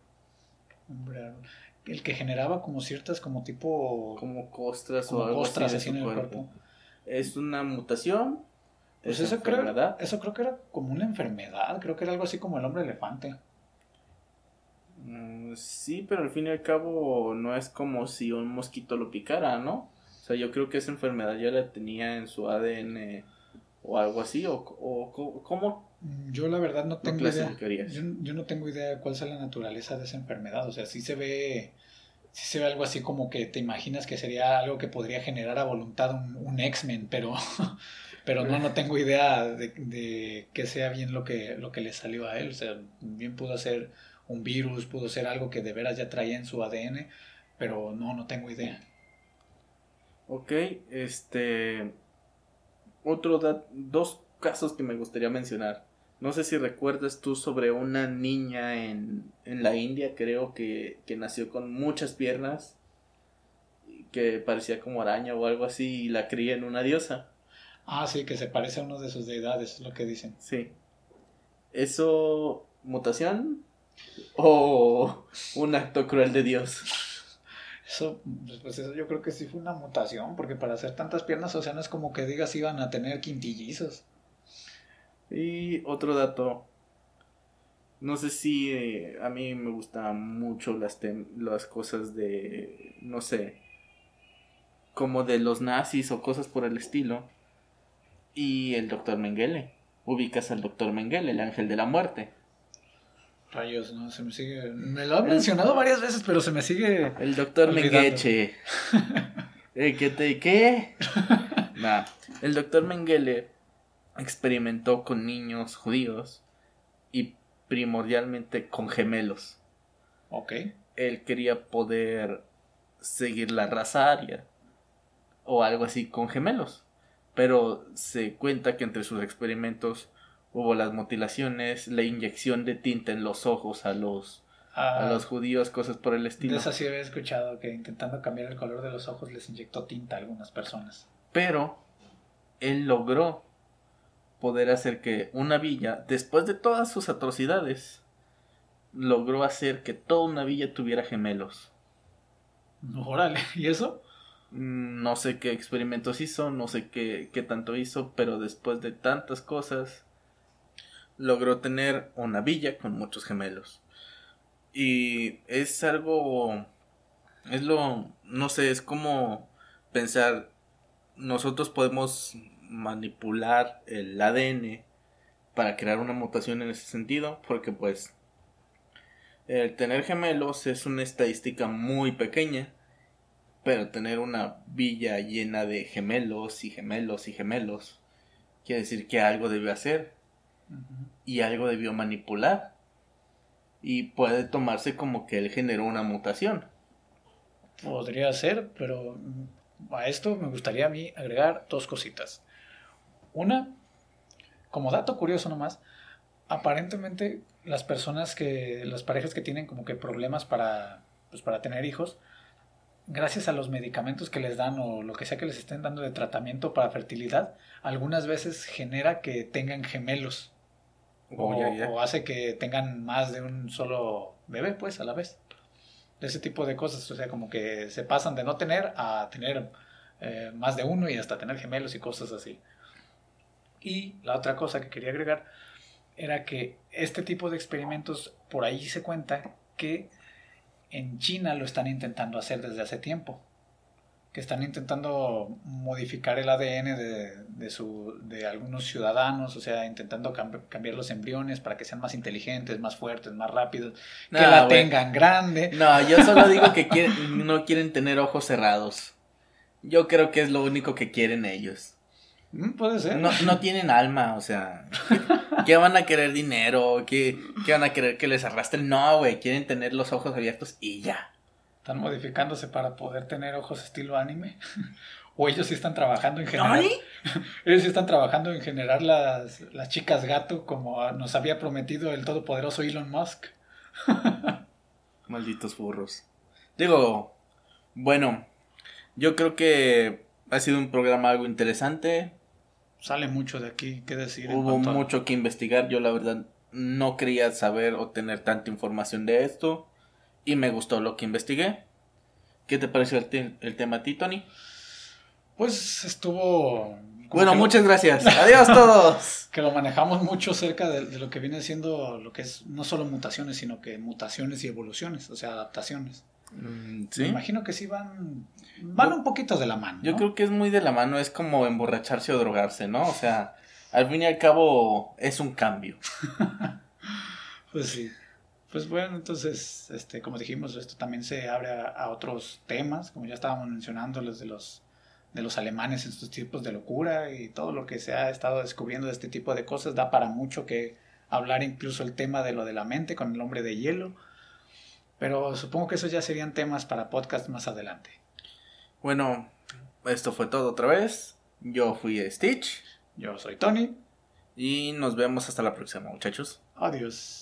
[0.89, 1.41] Hombre árbol.
[1.85, 4.15] El que generaba como ciertas, como tipo.
[4.19, 6.47] Como costras o algo así, en el cuerpo.
[7.05, 8.39] ¿Es una mutación?
[9.01, 12.37] Pues eso creo, eso creo que era como una enfermedad, creo que era algo así
[12.37, 13.35] como el hombre elefante.
[15.03, 19.09] Mm, sí, pero al fin y al cabo no es como si un mosquito lo
[19.09, 19.89] picara, ¿no?
[20.19, 23.23] O sea, yo creo que esa enfermedad ya la tenía en su ADN
[23.81, 25.90] o algo así, o, o cómo
[26.31, 27.55] yo la verdad no tengo idea.
[27.59, 30.67] Yo, yo, no tengo idea de cuál es la naturaleza de esa enfermedad.
[30.67, 31.73] O sea, sí se ve,
[32.31, 35.59] sí se ve algo así como que te imaginas que sería algo que podría generar
[35.59, 37.35] a voluntad un, un X-Men, pero,
[38.25, 41.93] pero no, no tengo idea de, de qué sea bien lo que, lo que le
[41.93, 42.49] salió a él.
[42.49, 43.91] O sea, bien pudo ser
[44.27, 47.09] un virus, pudo ser algo que de veras ya traía en su ADN,
[47.57, 48.81] pero no, no tengo idea.
[50.27, 50.51] Ok,
[50.89, 51.91] este.
[53.03, 53.39] Otro
[53.71, 55.90] dos casos que me gustaría mencionar.
[56.21, 61.17] No sé si recuerdas tú sobre una niña en, en la India, creo que, que
[61.17, 62.77] nació con muchas piernas,
[64.11, 67.31] que parecía como araña o algo así, y la cría en una diosa.
[67.87, 70.35] Ah, sí, que se parece a uno de sus deidades, es lo que dicen.
[70.37, 70.69] Sí.
[71.73, 73.63] ¿Eso mutación?
[74.35, 76.83] ¿O un acto cruel de Dios?
[77.87, 78.21] Eso,
[78.61, 81.63] pues eso yo creo que sí fue una mutación, porque para hacer tantas piernas, o
[81.63, 84.03] sea, no es como que digas iban a tener quintillizos.
[85.31, 86.65] Y otro dato,
[88.01, 90.99] no sé si eh, a mí me gustan mucho las,
[91.37, 93.55] las cosas de, no sé,
[94.93, 97.29] como de los nazis o cosas por el estilo.
[98.33, 99.71] Y el doctor Mengele.
[100.05, 102.29] Ubicas al doctor Mengele, el ángel de la muerte.
[103.51, 104.71] Rayos, no, se me sigue.
[104.71, 107.11] Me lo ha mencionado varias veces, pero se me sigue.
[107.19, 108.15] El doctor Mengele.
[109.75, 110.95] ¿Eh, ¿Qué te qué?
[111.75, 112.05] nah,
[112.41, 113.47] el doctor Mengele
[114.17, 116.43] experimentó con niños judíos
[117.11, 117.35] y
[117.67, 119.59] primordialmente con gemelos.
[120.29, 120.53] Ok.
[120.95, 122.43] Él quería poder
[122.99, 124.45] seguir la raza aria
[125.45, 126.83] o algo así con gemelos.
[127.33, 130.09] Pero se cuenta que entre sus experimentos
[130.53, 134.43] hubo las mutilaciones, la inyección de tinta en los ojos a los,
[134.73, 135.09] a ah.
[135.09, 136.53] los judíos, cosas por el estilo.
[136.53, 139.85] De eso sí había escuchado, que intentando cambiar el color de los ojos les inyectó
[139.85, 141.07] tinta a algunas personas.
[141.31, 141.79] Pero
[142.59, 143.45] él logró
[144.41, 148.01] poder hacer que una villa, después de todas sus atrocidades,
[148.91, 151.71] logró hacer que toda una villa tuviera gemelos.
[152.95, 154.01] Órale, ¿y eso?
[154.51, 158.91] Mm, no sé qué experimentos hizo, no sé qué, qué tanto hizo, pero después de
[158.91, 160.03] tantas cosas,
[161.17, 163.81] logró tener una villa con muchos gemelos.
[164.73, 166.65] Y es algo,
[167.49, 169.49] es lo, no sé, es como
[169.91, 170.49] pensar,
[171.15, 172.35] nosotros podemos
[172.71, 174.83] manipular el ADN
[175.53, 178.15] para crear una mutación en ese sentido, porque pues
[179.47, 182.73] el tener gemelos es una estadística muy pequeña,
[183.63, 188.01] pero tener una villa llena de gemelos y gemelos y gemelos
[188.65, 190.13] quiere decir que algo debió hacer
[191.25, 192.75] y algo debió manipular
[193.81, 196.65] y puede tomarse como que él generó una mutación.
[197.83, 199.17] Podría ser, pero
[199.91, 202.43] a esto me gustaría a mí agregar dos cositas.
[203.33, 203.69] Una,
[204.69, 205.79] como dato curioso nomás,
[206.47, 211.85] aparentemente las personas que, las parejas que tienen como que problemas para, pues para tener
[211.85, 212.17] hijos,
[213.07, 216.01] gracias a los medicamentos que les dan o lo que sea que les estén dando
[216.01, 220.51] de tratamiento para fertilidad, algunas veces genera que tengan gemelos.
[221.37, 221.55] Oh,
[221.89, 225.37] o, hace que tengan más de un solo bebé, pues, a la vez.
[226.19, 229.69] Ese tipo de cosas, o sea, como que se pasan de no tener a tener
[230.19, 232.59] eh, más de uno y hasta tener gemelos y cosas así.
[233.81, 235.45] Y la otra cosa que quería agregar
[236.15, 240.09] era que este tipo de experimentos, por ahí se cuenta que
[240.91, 243.41] en China lo están intentando hacer desde hace tiempo.
[244.31, 250.31] Que están intentando modificar el ADN de, de, su, de algunos ciudadanos, o sea, intentando
[250.69, 255.11] cambiar los embriones para que sean más inteligentes, más fuertes, más rápidos, que la tengan
[255.11, 255.71] grande.
[255.73, 259.15] No, yo solo digo que no quieren tener ojos cerrados.
[259.81, 261.95] Yo creo que es lo único que quieren ellos.
[262.53, 263.17] Mm, puede ser.
[263.17, 264.85] No, no tienen alma, o sea.
[265.65, 267.03] ¿Qué, van a querer dinero?
[267.05, 268.89] ¿Qué, ¿Qué, van a querer que les arrastren?
[268.89, 269.39] No, güey.
[269.39, 271.31] Quieren tener los ojos abiertos y ya.
[271.77, 274.57] Están modificándose para poder tener ojos estilo anime.
[275.37, 276.83] o ellos sí están trabajando en generar.
[277.65, 282.25] ellos sí están trabajando en generar las, las chicas gato como nos había prometido el
[282.25, 283.47] todopoderoso Elon Musk.
[285.27, 286.23] Malditos burros.
[286.77, 287.33] Digo,
[287.93, 288.45] bueno,
[289.15, 292.33] yo creo que ha sido un programa algo interesante
[293.01, 294.49] sale mucho de aquí, qué decir.
[294.49, 299.43] Hubo mucho que investigar, yo la verdad no quería saber o tener tanta información de
[299.43, 299.87] esto
[300.45, 301.83] y me gustó lo que investigué.
[302.67, 304.45] ¿Qué te pareció el, el tema a ti, Tony?
[305.57, 306.97] Pues estuvo...
[307.29, 308.25] Bueno, muchas gracias.
[308.25, 309.47] Adiós todos.
[309.51, 313.05] que lo manejamos mucho cerca de, lo que viene siendo lo que es no solo
[313.05, 316.23] mutaciones, sino que mutaciones y evoluciones, o sea, adaptaciones.
[316.51, 318.47] Mm, Me imagino que sí van,
[318.81, 319.99] van un poquito de la mano.
[320.03, 323.03] Yo creo que es muy de la mano, es como emborracharse o drogarse, ¿no?
[323.03, 323.55] O sea,
[323.91, 325.97] Al fin y al cabo es un cambio.
[327.71, 328.11] pues sí.
[328.71, 333.33] Pues bueno, entonces, este, como dijimos, esto también se abre a, otros temas, como ya
[333.33, 334.81] estábamos mencionando, los de los
[335.33, 338.61] de los alemanes en sus tipos de locura y todo lo que se ha estado
[338.61, 340.97] descubriendo de este tipo de cosas da para mucho que
[341.29, 344.13] hablar incluso el tema de lo de la mente con el hombre de hielo.
[345.21, 348.09] Pero supongo que esos ya serían temas para podcast más adelante.
[349.03, 349.51] Bueno,
[350.03, 351.37] esto fue todo otra vez.
[351.59, 352.83] Yo fui Stitch.
[353.17, 353.95] Yo soy Tony.
[354.55, 356.59] Y nos vemos hasta la próxima, muchachos.
[356.75, 357.40] Adiós.